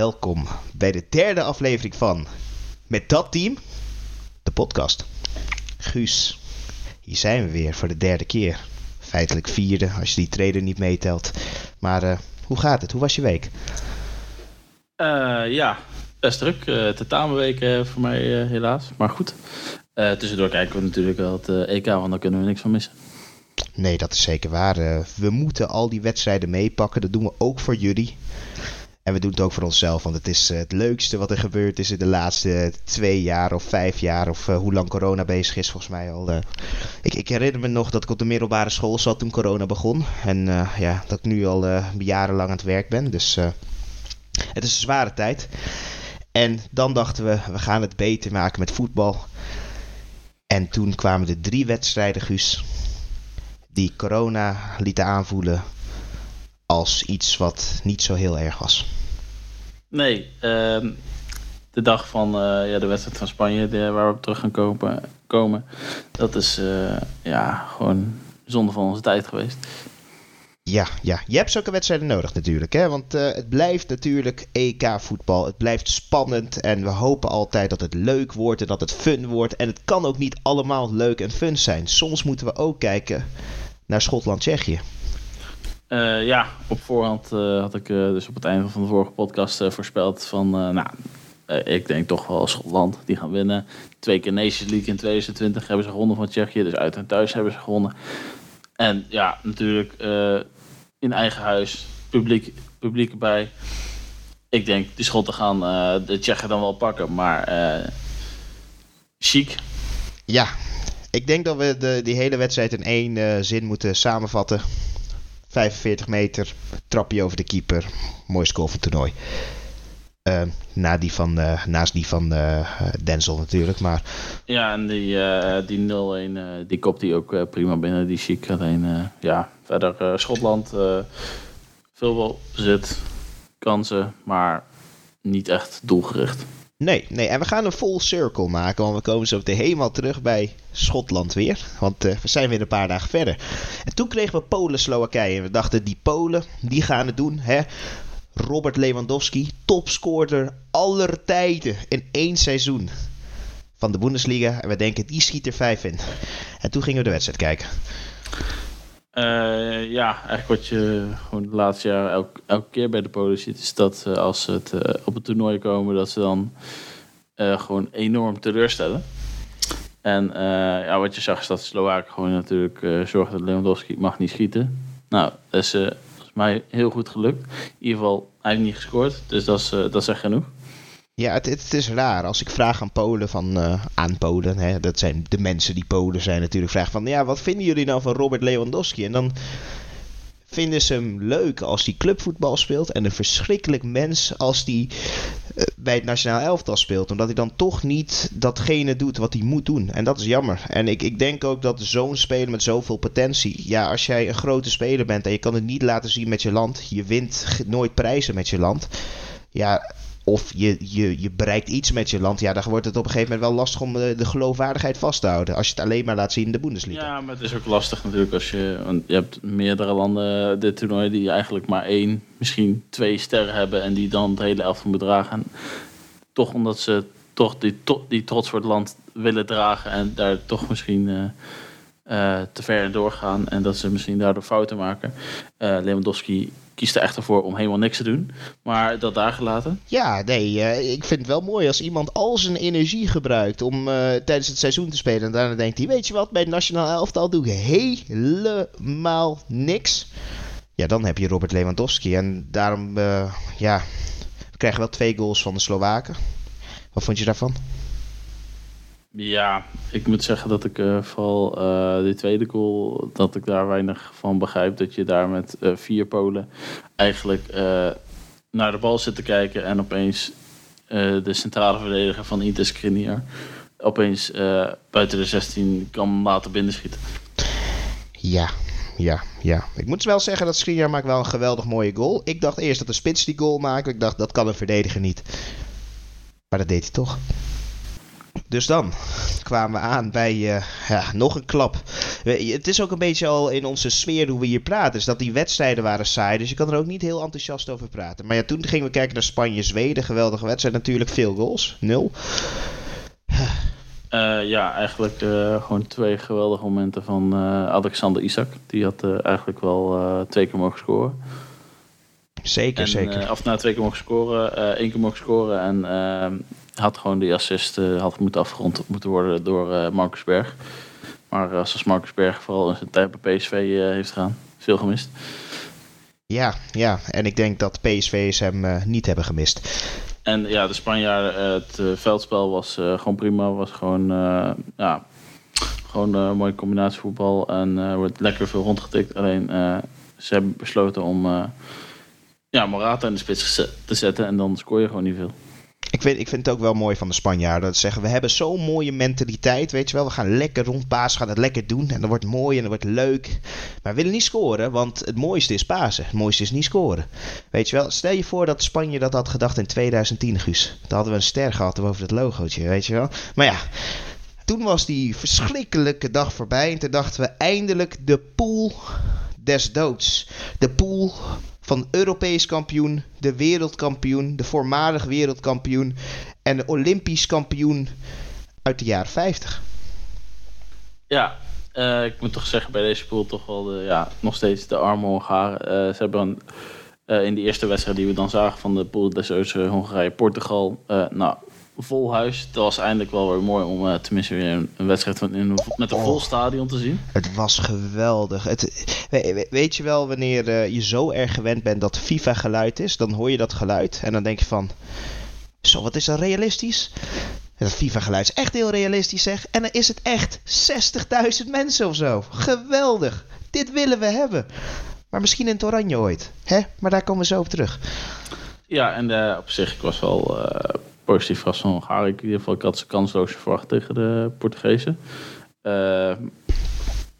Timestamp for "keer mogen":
310.46-310.78, 313.72-313.98, 314.90-315.16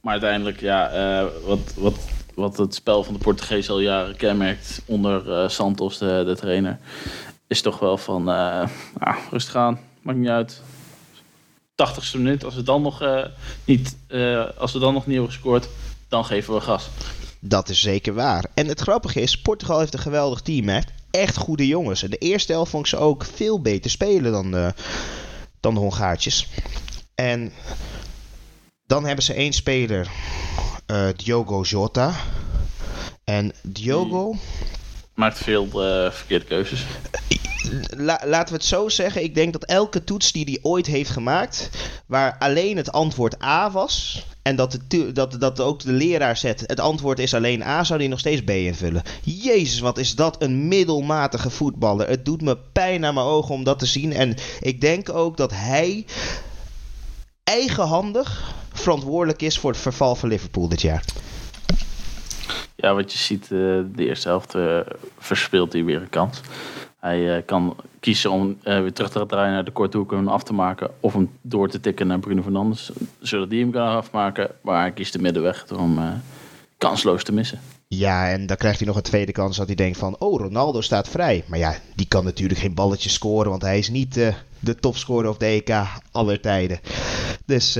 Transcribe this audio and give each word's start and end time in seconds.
maar 0.01 0.13
uiteindelijk, 0.13 0.61
ja, 0.61 0.95
uh, 1.23 1.29
wat, 1.47 1.75
wat, 1.77 1.99
wat 2.35 2.57
het 2.57 2.75
spel 2.75 3.05
van 3.05 3.15
de 3.15 3.21
Portugezen 3.21 3.73
al 3.73 3.81
jaren 3.81 4.17
kenmerkt 4.17 4.83
onder 4.87 5.29
uh, 5.29 5.49
Santos, 5.49 5.99
de, 5.99 6.23
de, 6.27 6.37
trainer, 6.37 6.79
is 7.47 7.63
toch 7.63 7.79
wel 7.79 7.97
van 7.97 8.29
ah, 8.29 8.69
rustig 9.31 9.57
aan, 9.57 9.81
maakt 10.03 10.19
niet 10.19 10.29
uit. 10.29 10.63
80ste 11.71 12.17
minuut, 12.17 12.45
als 12.45 12.55
we 12.55 12.63
dan 12.63 12.83
nog 12.83 13.03
niet, 13.65 13.97
als 14.59 14.73
we 14.73 14.79
dan 14.79 14.95
nog 14.95 15.07
niet 15.07 15.15
hebben 15.15 15.33
gescoord, 15.33 15.69
dan 16.09 16.25
geven 16.25 16.55
we 16.55 16.61
gas. 16.61 16.89
Dat 17.41 17.69
is 17.69 17.81
zeker 17.81 18.15
waar. 18.15 18.45
En 18.55 18.67
het 18.67 18.81
grappige 18.81 19.21
is, 19.21 19.41
Portugal 19.41 19.79
heeft 19.79 19.95
een 19.95 19.99
geweldig 19.99 20.41
team. 20.41 20.69
Hè? 20.69 20.81
Echt 21.11 21.37
goede 21.37 21.67
jongens. 21.67 22.03
En 22.03 22.11
de 22.11 22.19
eerste 22.19 22.53
helft 22.53 22.71
vond 22.71 22.85
ik 22.85 22.91
ze 22.91 22.97
ook 22.97 23.25
veel 23.25 23.61
beter 23.61 23.91
spelen 23.91 24.33
dan 24.33 24.51
de, 24.51 24.75
dan 25.61 25.75
de 25.75 25.81
Hongaartjes. 25.81 26.49
En 27.15 27.53
dan 28.87 29.05
hebben 29.07 29.25
ze 29.25 29.35
één 29.35 29.53
speler, 29.53 30.11
uh, 30.87 31.09
Diogo 31.17 31.63
Jota. 31.63 32.15
En 33.25 33.53
Diogo... 33.63 34.37
Maakt 35.15 35.39
veel 35.39 35.65
uh, 35.67 36.11
verkeerde 36.11 36.45
keuzes. 36.45 36.85
laten 37.97 38.49
we 38.49 38.53
het 38.53 38.65
zo 38.65 38.89
zeggen. 38.89 39.23
Ik 39.23 39.35
denk 39.35 39.53
dat 39.53 39.65
elke 39.65 40.05
toets 40.05 40.33
die 40.33 40.45
hij 40.45 40.59
ooit 40.63 40.87
heeft 40.87 41.11
gemaakt, 41.11 41.71
waar 42.07 42.37
alleen 42.39 42.77
het 42.77 42.93
antwoord 42.93 43.43
A 43.43 43.71
was, 43.71 44.25
en 44.43 44.57
dat, 44.57 44.79
dat, 45.13 45.41
dat 45.41 45.61
ook 45.61 45.81
de 45.81 45.93
leraar 45.93 46.37
zet, 46.37 46.65
het 46.67 46.81
antwoord 46.81 47.19
is 47.19 47.35
alleen 47.35 47.63
A, 47.63 47.85
zou 47.85 47.99
hij 47.99 48.09
nog 48.09 48.19
steeds 48.19 48.43
B 48.43 48.51
invullen. 48.51 49.03
Jezus, 49.23 49.81
wat 49.81 49.99
is 49.99 50.15
dat 50.15 50.43
een 50.43 50.69
middelmatige 50.69 51.51
voetballer. 51.51 52.09
Het 52.09 52.25
doet 52.25 52.43
me 52.43 52.59
pijn 52.73 53.05
aan 53.05 53.15
mijn 53.15 53.27
ogen 53.27 53.55
om 53.55 53.65
dat 53.65 53.79
te 53.79 53.87
zien. 53.87 54.13
En 54.13 54.35
ik 54.61 54.81
denk 54.81 55.09
ook 55.09 55.37
dat 55.37 55.51
hij 55.53 56.07
eigenhandig 57.45 58.55
verantwoordelijk 58.73 59.43
is 59.43 59.59
voor 59.59 59.71
het 59.71 59.81
verval 59.81 60.15
van 60.15 60.29
Liverpool 60.29 60.69
dit 60.69 60.81
jaar. 60.81 61.05
Ja, 62.77 62.95
wat 62.95 63.13
je 63.13 63.19
ziet, 63.19 63.43
eh, 63.43 63.49
de 63.49 64.07
eerste 64.07 64.29
helft 64.29 64.55
uh, 64.55 64.81
verspeelt 65.19 65.73
hij 65.73 65.85
weer 65.85 66.01
een 66.01 66.09
kans. 66.09 66.41
Hij 66.99 67.37
uh, 67.37 67.43
kan 67.47 67.77
kiezen 68.01 68.31
om 68.31 68.49
uh, 68.49 68.81
weer 68.81 68.93
terug 68.93 69.11
te 69.11 69.27
draaien 69.27 69.53
naar 69.53 69.65
de 69.65 69.71
korte 69.71 69.97
hoek 69.97 70.13
en 70.13 70.29
af 70.29 70.43
te 70.43 70.53
maken. 70.53 70.91
Of 71.01 71.13
hem 71.13 71.31
door 71.41 71.69
te 71.69 71.81
tikken 71.81 72.07
naar 72.07 72.19
Bruno 72.19 72.43
Fernandes, 72.43 72.91
zodat 73.21 73.51
die 73.51 73.61
hem 73.61 73.71
kan 73.71 73.89
afmaken. 73.89 74.51
Maar 74.61 74.81
hij 74.81 74.93
kiest 74.93 75.13
de 75.13 75.19
middenweg 75.19 75.65
om 75.73 75.99
uh, 75.99 76.13
kansloos 76.79 77.25
te 77.25 77.33
missen. 77.33 77.61
Ja, 77.89 78.31
en 78.31 78.47
dan 78.47 78.57
krijgt 78.57 78.79
hij 78.79 78.87
nog 78.87 78.97
een 78.97 79.03
tweede 79.03 79.33
kans 79.33 79.57
dat 79.57 79.67
hij 79.67 79.75
denkt 79.75 79.99
van... 79.99 80.17
Oh, 80.19 80.41
Ronaldo 80.41 80.81
staat 80.81 81.09
vrij. 81.09 81.45
Maar 81.47 81.59
ja, 81.59 81.75
die 81.95 82.09
kan 82.09 82.25
natuurlijk 82.25 82.61
geen 82.61 82.75
balletje 82.75 83.11
scoren... 83.11 83.51
want 83.51 83.63
hij 83.63 83.79
is 83.79 83.91
niet 83.91 84.15
de 84.61 84.75
topscorer 84.75 85.31
of 85.31 85.37
de 85.37 85.47
EK 85.47 85.77
aller 86.11 86.41
tijden. 86.41 86.81
Dus 87.47 87.79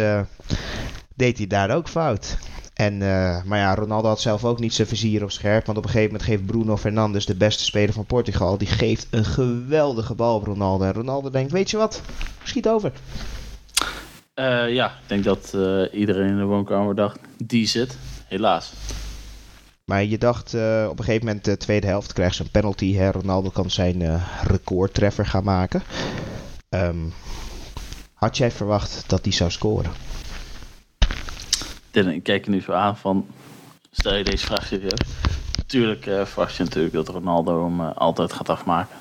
deed 1.15 1.39
hij 1.39 1.47
daar 1.47 1.71
ook 1.77 1.89
fout. 1.89 2.39
En, 2.81 2.95
uh, 2.95 3.43
maar 3.45 3.59
ja, 3.59 3.75
Ronaldo 3.75 4.09
had 4.09 4.21
zelf 4.21 4.45
ook 4.45 4.59
niet 4.59 4.75
zijn 4.75 4.89
vizier 4.89 5.23
op 5.23 5.31
scherp. 5.31 5.67
Want 5.67 5.79
op 5.79 5.85
een 5.85 5.91
gegeven 5.91 6.13
moment 6.13 6.31
geeft 6.31 6.47
Bruno 6.47 6.77
Fernandes, 6.77 7.27
de 7.27 7.35
beste 7.35 7.65
speler 7.65 7.95
van 7.95 8.05
Portugal, 8.05 8.59
die 8.59 8.69
geeft 8.69 9.07
een 9.11 9.25
geweldige 9.25 10.15
bal 10.15 10.35
op 10.35 10.45
Ronaldo. 10.45 10.85
En 10.85 10.93
Ronaldo 10.93 11.31
denkt, 11.31 11.53
weet 11.53 11.71
je 11.71 11.77
wat, 11.77 12.01
schiet 12.43 12.69
over. 12.69 12.93
Uh, 14.35 14.75
ja, 14.75 14.87
ik 14.87 15.09
denk 15.09 15.25
dat 15.25 15.53
uh, 15.55 15.83
iedereen 15.93 16.29
in 16.29 16.37
de 16.37 16.45
woonkamer 16.45 16.95
dacht, 16.95 17.19
die 17.37 17.67
zit. 17.67 17.97
Helaas. 18.27 18.73
Maar 19.85 20.05
je 20.05 20.19
dacht 20.19 20.55
op 20.89 20.99
een 20.99 21.05
gegeven 21.05 21.27
moment, 21.27 21.45
de 21.45 21.57
tweede 21.57 21.87
helft 21.87 22.13
krijgt 22.13 22.37
ze 22.37 22.43
een 22.43 22.51
penalty. 22.51 22.95
Hè? 22.95 23.11
Ronaldo 23.11 23.49
kan 23.51 23.71
zijn 23.71 24.23
recordtreffer 24.43 25.27
gaan 25.27 25.45
maken. 25.45 25.83
Um, 26.69 27.13
had 28.15 28.37
jij 28.37 28.51
verwacht 28.51 29.05
dat 29.07 29.25
hij 29.25 29.33
zou 29.33 29.51
scoren? 29.51 30.10
Dylan, 31.91 32.13
ik 32.13 32.23
kijk 32.23 32.45
je 32.45 32.51
nu 32.51 32.61
zo 32.61 32.73
aan 32.73 32.97
van, 32.97 33.27
stel 33.91 34.15
je 34.15 34.25
deze 34.25 34.47
vraag 34.47 34.67
serieus? 34.67 35.01
Tuurlijk 35.67 36.07
uh, 36.07 36.25
verwacht 36.25 36.57
je 36.57 36.63
natuurlijk 36.63 36.95
dat 36.95 37.09
Ronaldo 37.09 37.65
hem 37.65 37.81
uh, 37.81 37.91
altijd 37.95 38.33
gaat 38.33 38.49
afmaken. 38.49 38.97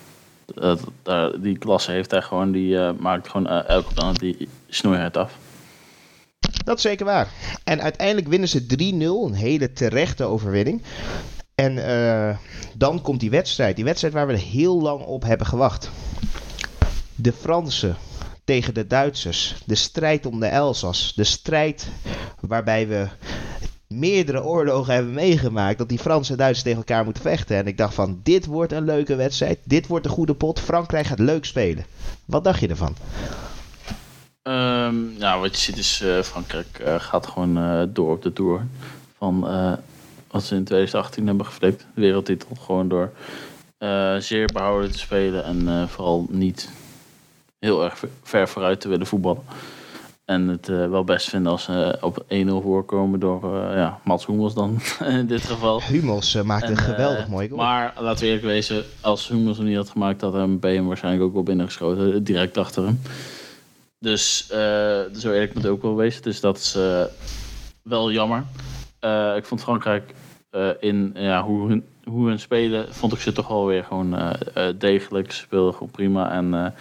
Die 1.42 1.58
klasse 1.58 1.92
heeft 1.92 2.12
hij 2.12 2.22
gewoon, 2.22 2.52
die 2.52 2.76
uh, 2.76 2.92
maakt 3.00 3.30
gewoon 3.30 3.48
elke 3.48 3.94
dan 3.94 4.14
die 4.14 4.50
snoeiheid 4.68 5.18
af. 5.18 5.38
Dat 6.64 6.78
is 6.78 6.84
zeker 6.84 7.06
waar. 7.06 7.28
En 7.64 7.82
uiteindelijk 7.82 8.28
winnen 8.28 8.50
ze 8.50 8.64
3-0, 8.64 9.28
een 9.28 9.34
hele 9.34 9.74
terechte 9.74 10.24
overwinning. 10.24 10.84
En 11.56 11.76
dan 12.76 13.02
komt 13.02 13.20
die 13.20 13.30
wedstrijd. 13.30 13.76
Die 13.76 13.86
wedstrijd 13.86 14.14
waar 14.14 14.28
we 14.28 14.38
heel 14.38 14.82
lang 14.82 15.02
op 15.04 15.24
hebben 15.24 15.48
gewacht. 15.48 15.92
De 17.16 17.34
Fransen 17.34 17.96
tegen 18.50 18.74
de 18.74 18.88
Duitsers. 18.88 19.56
De 19.66 19.76
strijd 19.76 20.26
om 20.26 20.40
de 20.40 20.46
Elzas. 20.46 21.14
De 21.16 21.24
strijd 21.24 21.88
waarbij 22.40 22.88
we 22.88 23.08
meerdere 23.88 24.44
oorlogen 24.44 24.94
hebben 24.94 25.14
meegemaakt. 25.14 25.78
Dat 25.78 25.90
die 25.90 26.00
Fransen 26.00 26.32
en 26.32 26.38
Duitsers 26.38 26.64
tegen 26.64 26.78
elkaar 26.78 27.04
moeten 27.04 27.24
vechten. 27.24 27.58
En 27.58 27.68
ik 27.68 27.78
dacht 27.78 27.94
van, 27.94 28.20
dit 28.24 28.46
wordt 28.46 28.72
een 28.72 28.86
leuke 28.86 29.16
wedstrijd. 29.16 29.60
Dit 29.64 29.88
wordt 29.88 30.06
een 30.06 30.12
goede 30.12 30.34
pot. 30.34 30.60
Frankrijk 30.60 31.06
gaat 31.06 31.20
leuk 31.20 31.46
spelen. 31.46 31.86
Wat 32.26 32.44
dacht 32.44 32.60
je 32.60 32.68
ervan? 32.68 32.96
Um, 34.44 35.18
nou, 35.18 35.42
wat 35.42 35.56
je 35.56 35.62
ziet 35.62 35.78
is 35.78 36.02
uh, 36.02 36.22
Frankrijk 36.22 36.82
uh, 36.82 37.00
gaat 37.00 37.28
gewoon 37.28 37.58
uh, 37.58 37.84
door 37.90 38.12
op 38.12 38.22
de 38.22 38.34
Tour. 38.34 38.66
Van 39.18 39.40
wat 40.32 40.44
ze 40.44 40.56
in 40.56 40.64
2018 40.64 41.28
hebben 41.28 41.46
geflikt. 41.46 41.86
Wereldtitel. 41.94 42.56
Gewoon 42.60 42.88
door 42.88 43.12
zeer 44.20 44.50
behouden 44.54 44.92
te 44.92 45.00
spelen. 45.00 45.44
En 45.44 45.90
vooral 45.90 46.26
niet 46.30 46.70
heel 47.60 47.84
erg 47.84 48.04
ver 48.24 48.48
vooruit 48.48 48.82
te 48.82 48.88
willen 48.88 49.08
voetballen. 49.08 49.44
En 50.30 50.48
het 50.48 50.68
uh, 50.68 50.90
wel 50.90 51.04
best 51.04 51.30
vinden 51.30 51.52
als 51.52 51.64
ze 51.64 51.98
op 52.02 52.24
1-0 52.24 52.26
voorkomen 52.48 53.20
door 53.20 53.44
uh, 53.44 53.76
ja, 53.76 54.00
Mats 54.04 54.26
Hummels 54.26 54.54
dan 54.54 54.80
in 55.06 55.28
dit 55.28 55.44
geval. 55.44 55.82
Hummels 55.82 56.42
maakt 56.44 56.70
een 56.70 56.78
geweldig 56.78 57.28
mooi 57.28 57.48
goal. 57.48 57.62
Maar 57.62 57.94
laten 58.00 58.20
we 58.20 58.26
eerlijk 58.26 58.46
wezen, 58.46 58.84
als 59.02 59.28
Hummels 59.28 59.58
hem 59.58 59.66
niet 59.66 59.76
had 59.76 59.90
gemaakt, 59.90 60.22
had 60.22 60.34
hem 60.34 60.58
hem 60.62 60.88
waarschijnlijk 60.88 61.24
ook 61.24 61.34
wel 61.34 61.44
binnengeschoten. 61.44 62.24
Direct 62.24 62.58
achter 62.58 62.84
hem. 62.84 63.02
Dus 64.00 64.48
zo 65.18 65.32
eerlijk 65.32 65.54
moet 65.54 65.64
het 65.64 65.72
ook 65.72 65.82
wel 65.82 65.96
wezen. 65.96 66.22
Dus 66.22 66.40
dat 66.40 66.58
is 66.58 66.78
wel 67.82 68.12
jammer. 68.12 68.44
ik 69.36 69.46
vond 69.46 69.62
Frankrijk 69.62 70.14
in 70.80 71.12
ja, 71.16 71.44
hoe, 71.44 71.68
hun, 71.68 71.86
hoe 72.04 72.28
hun 72.28 72.40
spelen, 72.40 72.94
vond 72.94 73.14
ik 73.14 73.20
ze 73.20 73.32
toch 73.32 73.48
wel 73.48 73.66
weer 73.66 73.84
gewoon 73.84 74.36
degelijk. 74.78 75.32
Ze 75.32 75.40
speelden 75.40 75.74
gewoon 75.74 75.92
prima 75.92 76.32
en 76.32 76.74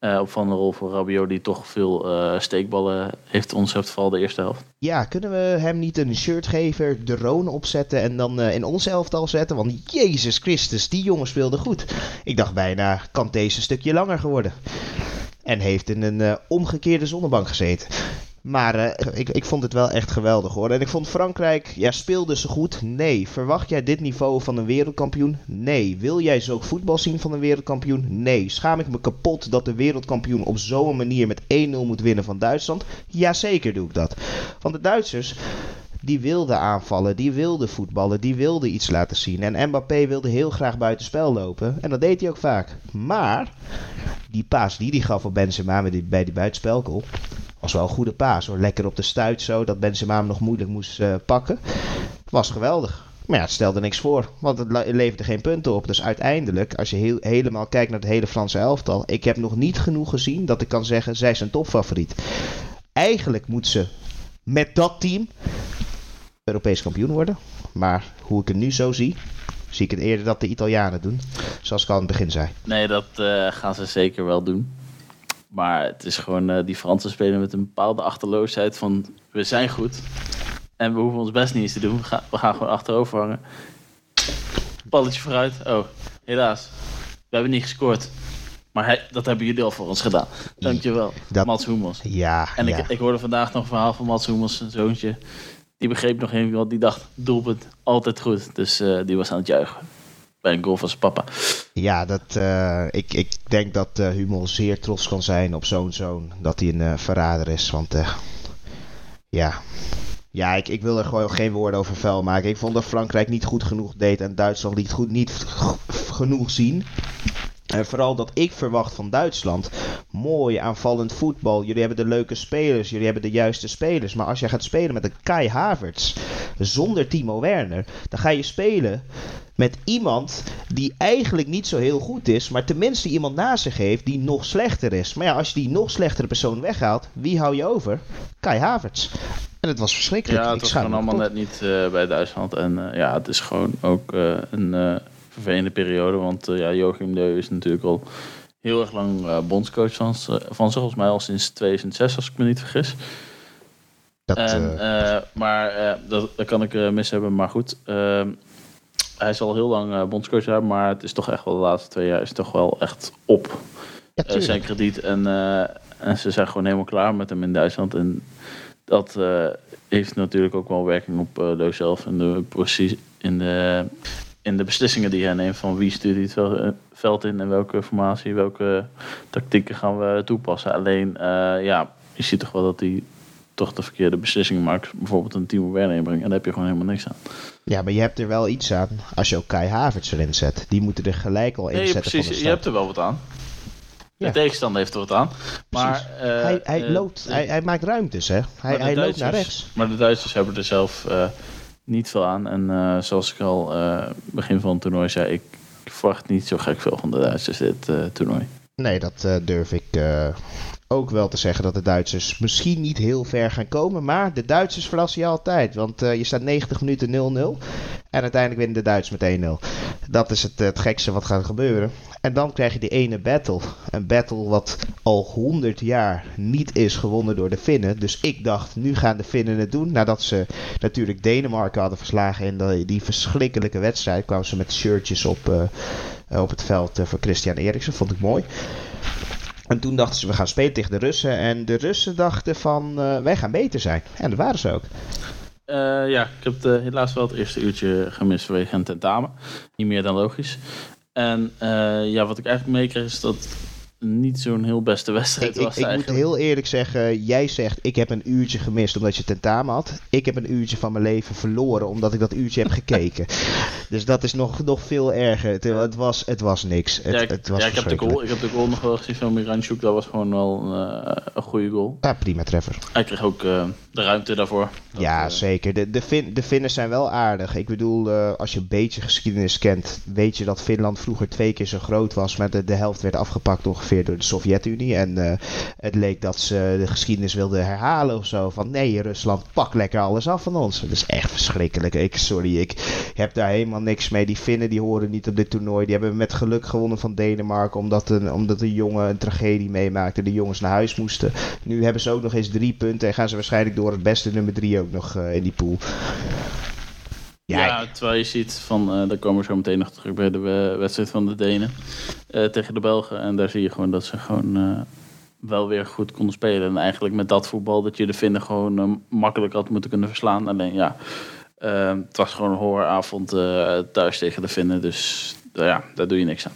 uh, 0.00 0.18
op 0.20 0.30
van 0.30 0.48
de 0.48 0.54
rol 0.54 0.72
voor 0.72 0.92
Rabiot, 0.92 1.28
die 1.28 1.40
toch 1.40 1.66
veel 1.66 2.10
uh, 2.10 2.40
steekballen 2.40 3.10
heeft 3.24 3.52
ons 3.52 3.72
heeft 3.72 3.90
vooral 3.90 4.10
de 4.10 4.18
eerste 4.18 4.40
helft. 4.40 4.64
Ja, 4.78 5.04
kunnen 5.04 5.30
we 5.30 5.36
hem 5.36 5.78
niet 5.78 5.98
een 5.98 6.16
shirt 6.16 6.46
geven, 6.46 7.04
de 7.04 7.16
Roon 7.16 7.48
opzetten 7.48 8.02
en 8.02 8.16
dan 8.16 8.40
uh, 8.40 8.54
in 8.54 8.64
ons 8.64 8.86
elftal 8.86 9.28
zetten? 9.28 9.56
Want 9.56 9.92
Jezus 9.92 10.38
Christus, 10.38 10.88
die 10.88 11.02
jongen 11.02 11.26
speelde 11.26 11.58
goed. 11.58 11.84
Ik 12.24 12.36
dacht 12.36 12.54
bijna, 12.54 13.00
kan 13.12 13.28
deze 13.30 13.62
stukje 13.62 13.92
langer 13.92 14.18
geworden. 14.18 14.52
En 15.42 15.58
heeft 15.58 15.90
in 15.90 16.02
een 16.02 16.38
omgekeerde 16.48 17.06
zonnebank 17.06 17.48
gezeten. 17.48 17.88
Maar 18.40 18.74
uh, 18.76 19.18
ik, 19.18 19.28
ik 19.28 19.44
vond 19.44 19.62
het 19.62 19.72
wel 19.72 19.90
echt 19.90 20.10
geweldig 20.10 20.52
hoor. 20.52 20.70
En 20.70 20.80
ik 20.80 20.88
vond 20.88 21.08
Frankrijk, 21.08 21.72
ja, 21.76 21.90
speelde 21.90 22.36
ze 22.36 22.48
goed? 22.48 22.82
Nee. 22.82 23.28
Verwacht 23.28 23.68
jij 23.68 23.82
dit 23.82 24.00
niveau 24.00 24.42
van 24.42 24.56
een 24.56 24.64
wereldkampioen? 24.64 25.36
Nee. 25.46 25.96
Wil 25.96 26.20
jij 26.20 26.40
zo 26.40 26.60
voetbal 26.60 26.98
zien 26.98 27.18
van 27.18 27.32
een 27.32 27.40
wereldkampioen? 27.40 28.22
Nee. 28.22 28.48
Schaam 28.48 28.80
ik 28.80 28.88
me 28.88 29.00
kapot 29.00 29.50
dat 29.50 29.64
de 29.64 29.74
wereldkampioen 29.74 30.44
op 30.44 30.58
zo'n 30.58 30.96
manier 30.96 31.26
met 31.26 31.42
1-0 31.42 31.46
moet 31.70 32.00
winnen 32.00 32.24
van 32.24 32.38
Duitsland? 32.38 32.84
Jazeker 33.06 33.72
doe 33.72 33.86
ik 33.86 33.94
dat. 33.94 34.16
Want 34.60 34.74
de 34.74 34.80
Duitsers, 34.80 35.34
die 36.00 36.20
wilden 36.20 36.58
aanvallen, 36.58 37.16
die 37.16 37.32
wilden 37.32 37.68
voetballen, 37.68 38.20
die 38.20 38.34
wilden 38.34 38.74
iets 38.74 38.90
laten 38.90 39.16
zien. 39.16 39.42
En 39.42 39.68
Mbappé 39.68 40.06
wilde 40.06 40.28
heel 40.28 40.50
graag 40.50 40.78
buitenspel 40.78 41.32
lopen. 41.32 41.78
En 41.80 41.90
dat 41.90 42.00
deed 42.00 42.20
hij 42.20 42.30
ook 42.30 42.36
vaak. 42.36 42.76
Maar 42.92 43.52
die 44.30 44.44
paas 44.48 44.78
die 44.78 44.90
hij 44.90 45.00
gaf 45.00 45.24
op 45.24 45.34
Benzema 45.34 45.82
bij 45.82 45.90
die, 45.90 46.32
bij 46.32 46.52
was 47.60 47.72
wel 47.72 47.82
een 47.82 47.88
goede 47.88 48.12
paas 48.12 48.46
hoor. 48.46 48.58
Lekker 48.58 48.86
op 48.86 48.96
de 48.96 49.02
stuit 49.02 49.42
zo, 49.42 49.64
dat 49.64 49.80
Benzema 49.80 50.16
hem 50.16 50.26
nog 50.26 50.40
moeilijk 50.40 50.70
moest 50.70 51.00
uh, 51.00 51.14
pakken. 51.26 51.58
Was 52.30 52.50
geweldig. 52.50 53.08
Maar 53.26 53.38
ja, 53.38 53.44
het 53.44 53.54
stelde 53.54 53.80
niks 53.80 53.98
voor, 53.98 54.30
want 54.38 54.58
het 54.58 54.68
leverde 54.70 55.24
geen 55.24 55.40
punten 55.40 55.74
op. 55.74 55.86
Dus 55.86 56.02
uiteindelijk, 56.02 56.74
als 56.74 56.90
je 56.90 56.96
heel, 56.96 57.16
helemaal 57.20 57.66
kijkt 57.66 57.90
naar 57.90 58.00
het 58.00 58.08
hele 58.08 58.26
Franse 58.26 58.58
elftal... 58.58 59.02
ik 59.06 59.24
heb 59.24 59.36
nog 59.36 59.56
niet 59.56 59.78
genoeg 59.78 60.10
gezien 60.10 60.44
dat 60.46 60.60
ik 60.60 60.68
kan 60.68 60.84
zeggen, 60.84 61.16
zij 61.16 61.34
zijn 61.34 61.50
topfavoriet. 61.50 62.14
Eigenlijk 62.92 63.46
moet 63.46 63.66
ze 63.66 63.86
met 64.42 64.74
dat 64.74 65.00
team 65.00 65.28
Europees 66.44 66.82
kampioen 66.82 67.10
worden. 67.10 67.36
Maar 67.72 68.04
hoe 68.22 68.40
ik 68.40 68.48
het 68.48 68.56
nu 68.56 68.72
zo 68.72 68.92
zie, 68.92 69.16
zie 69.70 69.84
ik 69.84 69.90
het 69.90 70.00
eerder 70.00 70.24
dat 70.24 70.40
de 70.40 70.46
Italianen 70.46 71.00
doen. 71.00 71.20
Zoals 71.62 71.82
ik 71.82 71.88
al 71.88 71.94
aan 71.94 72.02
het 72.02 72.10
begin 72.10 72.30
zei. 72.30 72.48
Nee, 72.64 72.86
dat 72.86 73.06
uh, 73.16 73.52
gaan 73.52 73.74
ze 73.74 73.86
zeker 73.86 74.24
wel 74.24 74.42
doen. 74.42 74.72
Maar 75.50 75.84
het 75.84 76.04
is 76.04 76.16
gewoon 76.16 76.50
uh, 76.50 76.64
die 76.64 76.76
Fransen 76.76 77.10
spelen 77.10 77.40
met 77.40 77.52
een 77.52 77.64
bepaalde 77.64 78.02
achterloosheid 78.02 78.78
van 78.78 79.06
we 79.30 79.42
zijn 79.42 79.68
goed. 79.68 80.00
En 80.76 80.94
we 80.94 81.00
hoeven 81.00 81.18
ons 81.18 81.30
best 81.30 81.54
niet 81.54 81.62
eens 81.62 81.72
te 81.72 81.80
doen. 81.80 81.96
We 81.96 82.02
gaan, 82.02 82.22
we 82.30 82.38
gaan 82.38 82.54
gewoon 82.54 82.68
achterover 82.68 83.18
hangen. 83.18 83.40
Balletje 84.84 85.20
vooruit. 85.20 85.54
Oh, 85.66 85.84
helaas. 86.24 86.68
We 87.10 87.36
hebben 87.36 87.50
niet 87.50 87.62
gescoord. 87.62 88.10
Maar 88.72 88.84
hij, 88.84 89.06
dat 89.10 89.26
hebben 89.26 89.46
jullie 89.46 89.62
al 89.62 89.70
voor 89.70 89.86
ons 89.88 90.00
gedaan. 90.00 90.26
Dankjewel, 90.58 91.12
dat, 91.28 91.46
Mats 91.46 91.66
Hummels. 91.66 92.00
Ja, 92.02 92.48
En 92.56 92.66
ja. 92.66 92.76
Ik, 92.76 92.88
ik 92.88 92.98
hoorde 92.98 93.18
vandaag 93.18 93.52
nog 93.52 93.62
een 93.62 93.68
verhaal 93.68 93.92
van 93.92 94.06
Mats 94.06 94.26
Hummels, 94.26 94.56
zijn 94.56 94.70
zoontje. 94.70 95.18
Die 95.78 95.88
begreep 95.88 96.20
nog 96.20 96.32
even, 96.32 96.52
want 96.52 96.70
die 96.70 96.78
dacht, 96.78 97.06
doelpunt, 97.14 97.66
altijd 97.82 98.20
goed. 98.20 98.54
Dus 98.54 98.80
uh, 98.80 99.00
die 99.06 99.16
was 99.16 99.30
aan 99.30 99.38
het 99.38 99.46
juichen 99.46 99.80
bij 100.40 100.52
een 100.52 100.64
goal 100.64 100.76
van 100.76 100.88
zijn 100.88 101.00
papa. 101.00 101.24
Ja, 101.72 102.04
dat, 102.04 102.36
uh, 102.36 102.86
ik, 102.90 103.14
ik 103.14 103.32
denk 103.48 103.74
dat 103.74 103.98
uh, 103.98 104.08
Hummel 104.08 104.46
zeer 104.46 104.80
trots 104.80 105.08
kan 105.08 105.22
zijn 105.22 105.54
op 105.54 105.64
zo'n 105.64 105.92
zoon. 105.92 106.32
Dat 106.40 106.60
hij 106.60 106.68
een 106.68 106.80
uh, 106.80 106.96
verrader 106.96 107.48
is. 107.48 107.70
Want 107.70 107.94
ja, 109.28 109.60
ja 110.30 110.54
ik, 110.54 110.68
ik 110.68 110.82
wil 110.82 110.98
er 110.98 111.04
gewoon 111.04 111.30
geen 111.30 111.52
woorden 111.52 111.80
over 111.80 111.96
vuil 111.96 112.22
maken. 112.22 112.48
Ik 112.48 112.56
vond 112.56 112.74
dat 112.74 112.84
Frankrijk 112.84 113.28
niet 113.28 113.44
goed 113.44 113.62
genoeg 113.62 113.94
deed 113.96 114.20
en 114.20 114.34
Duitsland 114.34 114.76
niet, 114.76 114.92
goed, 114.92 115.10
niet 115.10 115.30
genoeg 116.12 116.50
zien. 116.50 116.84
En 117.70 117.86
vooral 117.86 118.14
dat 118.14 118.30
ik 118.34 118.52
verwacht 118.52 118.94
van 118.94 119.10
Duitsland. 119.10 119.70
Mooi 120.10 120.56
aanvallend 120.56 121.12
voetbal. 121.12 121.64
Jullie 121.64 121.80
hebben 121.80 122.04
de 122.04 122.10
leuke 122.14 122.34
spelers. 122.34 122.90
Jullie 122.90 123.04
hebben 123.04 123.22
de 123.22 123.30
juiste 123.30 123.68
spelers. 123.68 124.14
Maar 124.14 124.26
als 124.26 124.40
je 124.40 124.48
gaat 124.48 124.64
spelen 124.64 124.94
met 124.94 125.04
een 125.04 125.14
Kai 125.22 125.48
Havertz. 125.48 126.16
Zonder 126.58 127.08
Timo 127.08 127.40
Werner. 127.40 127.84
Dan 128.08 128.18
ga 128.18 128.28
je 128.28 128.42
spelen 128.42 129.02
met 129.54 129.76
iemand 129.84 130.42
die 130.74 130.94
eigenlijk 130.98 131.48
niet 131.48 131.66
zo 131.66 131.78
heel 131.78 131.98
goed 131.98 132.28
is. 132.28 132.48
Maar 132.48 132.64
tenminste 132.64 133.08
iemand 133.08 133.36
naast 133.36 133.62
zich 133.62 133.76
heeft 133.76 134.06
die 134.06 134.18
nog 134.18 134.44
slechter 134.44 134.92
is. 134.92 135.14
Maar 135.14 135.26
ja, 135.26 135.32
als 135.32 135.48
je 135.48 135.60
die 135.60 135.68
nog 135.68 135.90
slechtere 135.90 136.26
persoon 136.26 136.60
weghaalt. 136.60 137.08
Wie 137.12 137.38
hou 137.38 137.56
je 137.56 137.66
over? 137.66 138.00
Kai 138.40 138.58
Havertz. 138.58 139.10
En 139.60 139.68
het 139.68 139.78
was 139.78 139.94
verschrikkelijk. 139.94 140.44
Ja, 140.44 140.52
het 140.52 140.60
was 140.60 140.72
gewoon 140.72 140.94
allemaal 140.94 141.16
net 141.16 141.34
niet 141.34 141.60
uh, 141.62 141.88
bij 141.88 142.06
Duitsland. 142.06 142.54
En 142.54 142.78
uh, 142.78 142.94
ja, 142.94 143.14
het 143.14 143.28
is 143.28 143.40
gewoon 143.40 143.72
ook 143.80 144.12
uh, 144.12 144.38
een 144.50 145.00
vervelende 145.40 145.70
periode. 145.70 146.16
Want 146.16 146.48
uh, 146.48 146.58
ja, 146.58 146.72
Joachim 146.72 147.14
Leu 147.14 147.36
is 147.36 147.50
natuurlijk 147.50 147.84
al 147.84 148.02
heel 148.60 148.80
erg 148.80 148.92
lang 148.92 149.20
uh, 149.24 149.38
bondscoach 149.40 149.94
van, 149.94 150.14
van 150.50 150.72
volgens 150.72 150.94
mij 150.94 151.08
al 151.08 151.20
sinds 151.20 151.48
2006, 151.48 152.16
als 152.16 152.30
ik 152.30 152.38
me 152.38 152.44
niet 152.44 152.58
vergis. 152.58 152.94
Dat, 154.24 154.36
en, 154.36 154.72
uh... 154.72 155.16
maar 155.32 155.98
dat, 156.08 156.30
dat 156.36 156.46
kan 156.46 156.62
ik 156.62 156.92
mis 156.92 157.10
hebben, 157.10 157.34
maar 157.34 157.48
goed. 157.48 157.76
Ehm, 157.84 158.28
hij 159.18 159.30
is 159.30 159.40
al 159.40 159.54
heel 159.54 159.68
lang 159.68 160.08
bondscoach 160.08 160.44
hebben, 160.44 160.66
maar 160.66 160.88
het 160.88 161.02
is 161.02 161.12
toch 161.12 161.30
echt 161.30 161.44
wel 161.44 161.54
de 161.54 161.60
laatste 161.60 161.88
twee 161.88 162.06
jaar 162.06 162.22
is 162.22 162.32
toch 162.32 162.52
wel 162.52 162.76
echt 162.80 163.12
op 163.24 163.58
ja, 164.14 164.40
zijn 164.40 164.60
krediet. 164.60 165.00
En, 165.00 165.26
en 165.98 166.18
ze 166.18 166.30
zijn 166.30 166.46
gewoon 166.46 166.64
helemaal 166.64 166.84
klaar 166.84 167.14
met 167.14 167.30
hem 167.30 167.42
in 167.42 167.52
Duitsland. 167.52 167.94
En 167.94 168.22
dat 168.84 169.18
heeft 169.88 170.16
natuurlijk 170.16 170.54
ook 170.54 170.68
wel 170.68 170.84
werking 170.84 171.18
op 171.18 171.36
Leu 171.36 171.72
zelf 171.72 172.06
en 172.06 172.18
de 172.18 172.42
precies 172.48 172.94
in 173.18 173.38
de 173.38 173.84
in 174.42 174.56
de 174.56 174.64
beslissingen 174.64 175.10
die 175.10 175.24
hij 175.24 175.34
neemt 175.34 175.56
van 175.56 175.76
wie 175.76 175.90
stuurt 175.90 176.34
hij 176.34 176.44
het 176.44 176.74
veld 176.92 177.24
in 177.24 177.40
en 177.40 177.48
welke 177.48 177.82
formatie, 177.82 178.34
welke 178.34 178.84
tactieken 179.30 179.74
gaan 179.74 179.98
we 179.98 180.22
toepassen. 180.24 180.72
Alleen, 180.72 181.08
uh, 181.08 181.64
ja, 181.64 181.92
je 182.12 182.22
ziet 182.22 182.40
toch 182.40 182.52
wel 182.52 182.62
dat 182.62 182.80
hij 182.80 183.02
toch 183.54 183.72
de 183.72 183.82
verkeerde 183.82 184.16
beslissingen 184.16 184.62
maakt. 184.62 184.92
Bijvoorbeeld 184.94 185.34
een 185.34 185.46
Timo 185.46 185.72
Werner 185.72 185.96
inbrengen 185.96 186.22
en 186.22 186.28
daar 186.28 186.36
heb 186.36 186.46
je 186.46 186.52
gewoon 186.52 186.68
helemaal 186.68 186.88
niks 186.88 187.08
aan. 187.08 187.16
Ja, 187.64 187.82
maar 187.82 187.92
je 187.92 188.00
hebt 188.00 188.18
er 188.18 188.28
wel 188.28 188.48
iets 188.48 188.72
aan 188.72 188.88
als 189.14 189.28
je 189.28 189.36
ook 189.36 189.46
Kai 189.46 189.68
Havertz 189.68 190.12
erin 190.12 190.34
zet. 190.34 190.66
Die 190.68 190.80
moeten 190.80 191.04
er 191.04 191.14
gelijk 191.14 191.56
al 191.56 191.68
in 191.68 191.76
nee, 191.76 191.86
zetten 191.86 192.10
precies, 192.10 192.40
je 192.40 192.48
hebt 192.48 192.64
er 192.64 192.72
wel 192.72 192.86
wat 192.86 192.98
aan. 192.98 193.20
De 194.16 194.26
ja. 194.26 194.32
tegenstander 194.32 194.80
heeft 194.80 194.94
er 194.94 194.98
wat 194.98 195.12
aan. 195.12 195.30
Maar, 195.68 196.08
uh, 196.16 196.22
hij, 196.22 196.60
hij, 196.62 196.82
uh, 196.82 196.90
loopt, 196.90 197.26
hij, 197.28 197.46
hij, 197.46 197.62
maakt 197.62 197.84
ruimtes, 197.84 198.28
hè? 198.28 198.40
Hij, 198.60 198.76
hij 198.76 198.96
loopt 198.96 199.16
naar 199.16 199.32
rechts. 199.32 199.66
Maar 199.72 199.88
de 199.88 199.96
Duitsers 199.96 200.32
hebben 200.32 200.56
er 200.56 200.64
zelf 200.64 201.06
niet 201.90 202.08
veel 202.10 202.26
aan. 202.26 202.48
En 202.48 202.60
uh, 202.70 203.00
zoals 203.00 203.32
ik 203.34 203.40
al 203.40 203.76
uh, 203.76 204.06
begin 204.24 204.60
van 204.60 204.70
het 204.70 204.80
toernooi 204.80 205.08
zei, 205.08 205.32
ik 205.32 205.42
verwacht 205.84 206.28
niet 206.28 206.46
zo 206.46 206.56
gek 206.56 206.80
veel 206.80 206.96
van 207.00 207.10
de 207.10 207.18
Duitsers 207.18 207.58
dit 207.58 207.88
uh, 207.88 208.04
toernooi. 208.04 208.46
Nee, 208.74 208.98
dat 208.98 209.28
durf 209.42 209.72
ik 209.72 209.84
ook 210.92 211.10
wel 211.10 211.28
te 211.28 211.36
zeggen 211.36 211.64
dat 211.64 211.74
de 211.74 211.82
Duitsers 211.82 212.38
misschien 212.38 212.80
niet 212.80 212.98
heel 212.98 213.24
ver 213.24 213.50
gaan 213.50 213.68
komen. 213.68 214.04
Maar 214.04 214.34
de 214.34 214.44
Duitsers 214.44 214.88
verrassen 214.88 215.20
je 215.20 215.26
altijd. 215.26 215.74
Want 215.74 216.00
je 216.00 216.24
staat 216.24 216.42
90 216.42 216.80
minuten 216.80 217.08
0-0. 217.08 217.62
En 218.10 218.22
uiteindelijk 218.22 218.60
winnen 218.60 218.76
de 218.76 218.90
Duitsers 218.90 219.20
met 219.20 219.60
1-0. 219.62 219.66
Dat 220.08 220.30
is 220.30 220.42
het, 220.42 220.58
het 220.58 220.78
gekste 220.78 221.12
wat 221.12 221.24
gaat 221.24 221.44
gebeuren. 221.44 221.90
En 222.20 222.32
dan 222.32 222.52
krijg 222.52 222.72
je 222.72 222.78
die 222.78 222.88
ene 222.88 223.18
battle. 223.18 223.60
Een 223.90 224.06
battle 224.06 224.48
wat 224.48 224.76
al 225.02 225.22
100 225.24 225.80
jaar 225.80 226.24
niet 226.36 226.76
is 226.76 226.96
gewonnen 226.96 227.36
door 227.36 227.50
de 227.50 227.56
Finnen. 227.56 227.98
Dus 227.98 228.20
ik 228.20 228.44
dacht, 228.44 228.76
nu 228.76 228.94
gaan 228.94 229.16
de 229.16 229.24
Finnen 229.24 229.58
het 229.58 229.72
doen. 229.72 229.92
Nadat 229.92 230.22
ze 230.22 230.46
natuurlijk 230.78 231.22
Denemarken 231.22 231.80
hadden 231.80 231.98
verslagen 231.98 232.46
in 232.46 232.84
die, 232.86 233.02
verschrikkelijke 233.02 233.78
wedstrijd. 233.78 234.24
kwamen 234.24 234.46
ze 234.46 234.56
met 234.56 234.72
shirtjes 234.72 235.24
op, 235.24 235.48
uh, 235.48 236.40
op 236.40 236.50
het 236.50 236.62
veld 236.62 236.98
uh, 236.98 237.06
voor 237.06 237.18
Christian 237.20 237.56
Eriksen. 237.56 237.92
Vond 237.92 238.10
ik 238.10 238.20
mooi. 238.20 238.44
En 239.70 239.78
toen 239.78 239.96
dachten 239.96 240.20
ze, 240.20 240.26
we 240.26 240.32
gaan 240.32 240.48
spelen 240.48 240.72
tegen 240.72 240.90
de 240.90 240.98
Russen. 240.98 241.38
En 241.38 241.64
de 241.64 241.74
Russen 241.74 242.16
dachten 242.16 242.54
van, 242.56 242.90
uh, 242.98 243.22
wij 243.22 243.36
gaan 243.36 243.50
beter 243.50 243.80
zijn. 243.80 244.02
En 244.16 244.30
dat 244.30 244.38
waren 244.38 244.58
ze 244.58 244.72
ook. 244.72 244.82
Uh, 245.66 245.76
ja, 246.10 246.22
ik 246.22 246.44
heb 246.44 246.62
het, 246.62 246.82
helaas 246.82 247.12
wel 247.12 247.28
het 247.28 247.36
eerste 247.36 247.60
uurtje 247.60 248.06
gemist 248.10 248.44
vanwege 248.44 248.74
een 248.74 248.84
tentamen. 248.84 249.30
Niet 249.76 249.86
meer 249.86 250.02
dan 250.02 250.14
logisch. 250.14 250.58
En 251.12 251.52
ja, 252.04 252.26
wat 252.26 252.38
ik 252.38 252.46
eigenlijk 252.46 252.78
meekreeg 252.78 253.04
is 253.04 253.20
dat 253.20 253.48
niet 254.00 254.40
zo'n 254.40 254.64
heel 254.64 254.82
beste 254.82 255.12
wedstrijd 255.12 255.56
Ik, 255.56 255.62
was 255.62 255.76
ik, 255.76 255.86
ik 255.86 255.96
moet 255.96 256.10
heel 256.16 256.36
eerlijk 256.36 256.66
zeggen, 256.66 257.24
jij 257.24 257.48
zegt 257.48 257.78
ik 257.82 257.96
heb 257.96 258.10
een 258.10 258.30
uurtje 258.30 258.58
gemist 258.58 258.96
omdat 258.96 259.16
je 259.16 259.24
tentamen 259.24 259.74
had. 259.74 260.00
Ik 260.10 260.26
heb 260.26 260.36
een 260.36 260.52
uurtje 260.52 260.76
van 260.76 260.92
mijn 260.92 261.04
leven 261.04 261.34
verloren 261.34 261.88
omdat 261.88 262.12
ik 262.12 262.20
dat 262.20 262.34
uurtje 262.34 262.62
heb 262.62 262.70
gekeken. 262.70 263.26
Dus 263.90 264.04
dat 264.04 264.22
is 264.22 264.32
nog, 264.32 264.64
nog 264.64 264.80
veel 264.80 265.12
erger. 265.12 265.52
Het, 265.52 265.64
het, 265.64 265.94
was, 265.94 266.22
het 266.26 266.40
was 266.40 266.62
niks. 266.62 266.96
Het, 267.02 267.14
ja, 267.14 267.20
ik, 267.20 267.30
het 267.30 267.48
was 267.48 267.60
ja, 267.60 267.66
ik 267.66 267.74
heb 267.74 267.88
de 267.88 267.98
goal, 267.98 268.22
ik 268.22 268.28
heb 268.28 268.40
de 268.40 268.48
goal 268.48 268.68
nog 268.68 268.80
wel 268.80 268.96
gezien 268.96 269.14
van 269.14 269.32
Miranchuk. 269.32 269.80
Dat 269.80 269.94
was 269.94 270.06
gewoon 270.06 270.30
wel 270.30 270.62
een, 270.62 271.04
eh, 271.04 271.16
een 271.34 271.42
goede 271.42 271.68
goal. 271.68 271.98
Ja, 272.00 272.14
prima 272.14 272.42
treffer. 272.42 272.78
Hij 272.92 273.04
kreeg 273.04 273.22
ook 273.22 273.42
eh, 273.42 273.64
de 273.92 274.02
ruimte 274.02 274.34
daarvoor. 274.34 274.68
Dat, 274.92 275.00
ja, 275.00 275.24
eh, 275.24 275.30
zeker. 275.30 275.72
De, 275.72 275.90
de, 275.90 276.02
fin, 276.02 276.34
de 276.34 276.42
Finnen 276.42 276.70
zijn 276.70 276.88
wel 276.88 277.10
aardig. 277.10 277.56
Ik 277.56 277.66
bedoel, 277.66 278.10
als 278.10 278.52
je 278.52 278.58
een 278.58 278.68
beetje 278.68 279.00
geschiedenis 279.00 279.58
kent, 279.58 280.00
weet 280.04 280.36
je 280.36 280.44
dat 280.44 280.62
Finland 280.62 280.98
vroeger 280.98 281.28
twee 281.28 281.52
keer 281.52 281.66
zo 281.66 281.78
groot 281.78 282.14
was. 282.14 282.36
Maar 282.36 282.50
de, 282.50 282.64
de 282.64 282.74
helft 282.74 283.02
werd 283.02 283.16
afgepakt 283.16 283.66
door 283.90 284.16
de 284.16 284.22
Sovjet-Unie. 284.22 284.96
En 284.96 285.18
eh, 285.18 285.38
het 285.76 285.94
leek 285.94 286.20
dat 286.20 286.38
ze 286.38 286.76
de 286.78 286.86
geschiedenis 286.86 287.34
wilden 287.34 287.66
herhalen 287.66 288.16
of 288.16 288.26
zo. 288.26 288.50
Van 288.50 288.70
nee, 288.70 289.02
Rusland, 289.02 289.44
pak 289.52 289.74
lekker 289.74 290.00
alles 290.00 290.28
af 290.28 290.42
van 290.42 290.56
ons. 290.56 290.80
Dat 290.80 290.90
is 290.90 291.06
echt 291.06 291.30
verschrikkelijk. 291.30 291.94
Ik, 291.94 292.16
sorry, 292.16 292.58
ik 292.58 292.74
heb 293.14 293.34
daar 293.34 293.48
helemaal 293.48 293.80
niks 293.80 294.08
mee. 294.08 294.26
Die 294.26 294.36
Finnen 294.36 294.70
die 294.70 294.80
horen 294.80 295.10
niet 295.10 295.28
op 295.28 295.36
dit 295.36 295.50
toernooi. 295.50 295.86
Die 295.86 295.94
hebben 295.94 296.16
met 296.16 296.32
geluk 296.32 296.66
gewonnen 296.66 296.98
van 296.98 297.14
Denemarken. 297.14 297.80
Omdat 297.80 298.10
een, 298.10 298.32
omdat 298.32 298.60
een 298.60 298.72
jongen 298.72 299.08
een 299.08 299.18
tragedie 299.18 299.70
meemaakte. 299.70 300.22
De 300.22 300.32
jongens 300.32 300.60
naar 300.60 300.70
huis 300.70 300.96
moesten. 300.96 301.32
Nu 301.62 301.84
hebben 301.84 302.02
ze 302.02 302.10
ook 302.10 302.22
nog 302.22 302.34
eens 302.34 302.48
drie 302.48 302.72
punten. 302.72 303.08
En 303.08 303.14
gaan 303.14 303.28
ze 303.28 303.34
waarschijnlijk 303.34 303.76
door 303.76 303.92
het 303.92 304.02
beste 304.02 304.32
nummer 304.32 304.52
drie 304.52 304.80
ook 304.80 304.90
nog 304.90 305.16
eh, 305.16 305.34
in 305.34 305.42
die 305.42 305.52
pool. 305.52 305.78
Ja, 307.58 307.86
terwijl 307.92 308.18
je 308.18 308.24
ziet 308.24 308.52
van, 308.52 308.92
eh 308.92 309.08
daar 309.08 309.16
komen 309.18 309.40
we 309.40 309.44
zo 309.46 309.56
meteen 309.56 309.78
nog 309.78 309.90
terug 309.90 310.14
bij 310.14 310.30
de 310.30 310.38
we- 310.38 310.76
wedstrijd 310.78 311.10
van 311.10 311.26
de 311.26 311.34
Denen 311.34 311.70
eh, 312.30 312.44
tegen 312.44 312.74
de 312.74 312.80
Belgen. 312.80 313.20
En 313.20 313.36
daar 313.36 313.48
zie 313.48 313.62
je 313.62 313.70
gewoon 313.70 313.90
dat 313.90 314.04
ze 314.04 314.16
gewoon 314.18 314.56
eh, 314.56 314.80
wel 315.40 315.68
weer 315.68 315.86
goed 315.86 316.12
konden 316.12 316.32
spelen. 316.34 316.68
En 316.68 316.76
eigenlijk 316.76 317.14
met 317.14 317.28
dat 317.28 317.48
voetbal 317.48 317.82
dat 317.82 317.96
je 317.96 318.06
de 318.06 318.14
Finnen 318.14 318.42
gewoon 318.42 318.78
eh, 318.78 319.18
makkelijk 319.18 319.52
had 319.52 319.68
moeten 319.70 319.90
kunnen 319.90 320.08
verslaan. 320.08 320.48
Alleen 320.48 320.74
ja, 320.74 320.96
eh, 321.58 321.88
het 322.08 322.16
was 322.16 322.34
gewoon 322.34 322.50
een 322.50 322.56
hooravond 322.56 323.32
eh, 323.32 323.78
thuis 323.92 324.18
tegen 324.18 324.42
de 324.42 324.48
Finnen. 324.48 324.80
Dus 324.80 325.34
ja, 325.52 325.84
daar 325.94 326.08
doe 326.08 326.18
je 326.18 326.24
niks 326.24 326.46
aan. 326.46 326.52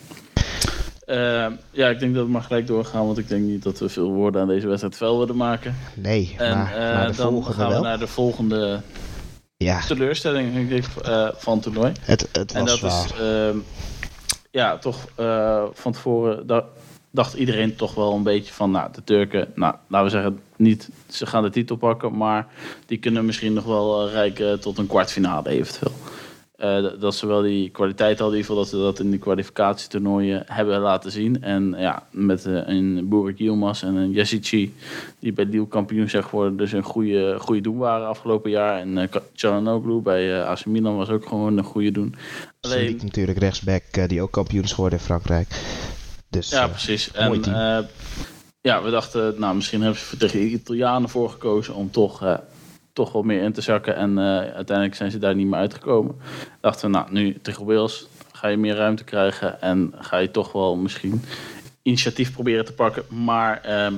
Eh, 1.05 1.47
ja, 1.71 1.89
ik 1.89 1.99
denk 1.99 2.15
dat 2.15 2.25
we 2.25 2.31
maar 2.31 2.43
gelijk 2.43 2.67
doorgaan, 2.67 3.07
want 3.07 3.19
ik 3.19 3.29
denk 3.29 3.43
niet 3.45 3.63
dat 3.63 3.79
we 3.79 3.89
veel 3.89 4.11
woorden 4.13 4.41
aan 4.41 4.49
deze 4.49 4.67
wedstrijd 4.67 4.97
vuil 4.97 5.19
willen 5.19 5.37
maken. 5.37 5.77
Nee, 5.95 6.35
En 6.39 6.57
maar, 6.59 6.75
eh, 6.75 7.17
dan 7.17 7.45
gaan 7.45 7.67
we 7.69 7.73
wel. 7.73 7.83
naar 7.83 7.99
de 7.99 8.07
volgende 8.07 8.81
Ja, 9.57 9.81
teleurstelling 9.87 10.55
denk 10.55 10.71
ik, 10.71 10.85
eh, 11.05 11.29
van 11.35 11.55
het 11.55 11.63
toernooi. 11.63 11.93
het, 12.01 12.29
het 12.33 12.53
En 12.53 12.61
was 12.65 12.81
dat 12.81 12.93
zwaar. 12.93 13.05
is, 13.05 13.13
ehm, 13.49 13.57
ja, 14.51 14.79
toch 14.79 15.09
eh, 15.15 15.65
van 15.73 15.93
tevoren 15.93 16.47
da- 16.47 16.65
dacht 17.11 17.35
iedereen 17.35 17.77
toch 17.77 17.95
wel 17.95 18.13
een 18.15 18.23
beetje 18.23 18.53
van, 18.53 18.71
nou, 18.71 18.93
de 18.93 19.05
Turken, 19.05 19.53
nou, 19.55 19.75
laten 19.89 20.07
we 20.07 20.13
zeggen, 20.13 20.41
niet, 20.57 20.89
ze 21.09 21.27
gaan 21.27 21.43
de 21.43 21.51
titel 21.51 21.77
pakken, 21.77 22.17
maar 22.17 22.47
die 22.87 22.99
kunnen 22.99 23.25
misschien 23.25 23.53
nog 23.53 23.65
wel 23.65 24.07
eh, 24.07 24.13
rijken 24.13 24.61
tot 24.61 24.79
een 24.79 24.87
kwartfinale 24.87 25.49
eventueel. 25.49 25.93
Eh, 26.65 27.01
dat- 27.01 27.15
ze 27.15 27.27
wel 27.27 27.43
die 27.43 27.71
kwaliteit 27.71 28.19
hadden, 28.19 28.39
in 28.39 28.43
ieder 28.43 28.57
geval 28.57 28.57
dat 28.57 28.69
ze 28.69 28.77
dat 28.77 29.07
in 29.07 29.11
de 29.11 29.19
kwalificatietoernooien 29.19 30.43
hebben 30.47 30.81
laten 30.81 31.11
zien. 31.11 31.43
En 31.43 31.75
ja, 31.79 32.07
met 32.11 32.47
eh, 32.47 32.61
een 32.67 33.09
Burik 33.09 33.39
Yilmaz 33.39 33.83
en 33.83 33.95
een 33.95 34.11
Jessici, 34.11 34.75
die 35.19 35.33
bij 35.33 35.45
Lille 35.45 35.69
kampioen 35.69 36.11
zijn 36.11 36.25
geworden, 36.25 36.57
dus 36.57 36.73
een 36.73 36.83
goede, 36.83 37.37
goede 37.39 37.61
doen 37.61 37.77
waren 37.77 38.07
afgelopen 38.09 38.51
jaar. 38.51 38.81
En 38.81 38.99
uh, 38.99 39.97
bij 40.03 40.41
eh 40.41 40.49
AC 40.49 40.65
Milan 40.67 40.97
was 40.97 41.09
ook 41.09 41.27
gewoon 41.27 41.59
een 41.59 41.65
goede 41.65 41.91
doen. 41.91 42.15
Alleen... 42.61 43.01
Natuurlijk 43.03 43.39
rechtsback 43.39 44.09
die 44.09 44.23
ook 44.23 44.31
kampioen 44.31 44.65
is 44.65 44.73
geworden 44.73 44.99
in 44.99 45.05
Frankrijk. 45.05 45.49
Dus 46.31 46.51
ja, 46.51 46.69
precies. 46.69 47.13
En 47.13 47.43
ja, 48.61 48.83
we 48.83 48.91
dachten, 48.91 49.35
nou, 49.39 49.55
misschien 49.55 49.83
hebben 49.83 50.01
ze 50.01 50.17
tegen 50.17 50.39
de 50.39 50.47
Italianen 50.47 51.09
voor 51.09 51.31
gekozen 51.31 51.75
om 51.75 51.91
toch, 51.91 52.39
toch 52.95 53.13
wel 53.13 53.23
meer 53.23 53.43
in 53.43 53.53
te 53.53 53.61
zakken. 53.61 53.97
En 53.97 54.19
eh, 54.19 54.25
uiteindelijk 54.55 54.95
zijn 54.95 55.11
ze 55.11 55.19
daar 55.19 55.35
niet 55.35 55.47
meer 55.47 55.59
uitgekomen. 55.59 56.17
Dachten 56.61 56.91
we, 56.91 56.97
nou, 56.97 57.13
nu 57.13 57.39
tegen 57.43 57.67
Wales 57.67 58.07
ga 58.33 58.49
je 58.49 58.57
meer 58.57 58.75
ruimte 58.75 59.05
krijgen 59.05 59.61
en 59.61 59.93
ga 59.99 60.17
je 60.19 60.31
toch 60.31 60.53
wel 60.53 60.77
misschien 60.77 61.23
initiatief 61.83 62.33
proberen 62.33 62.65
te 62.65 62.73
pakken. 62.73 63.05
Maar 63.25 63.61
ehm 63.63 63.95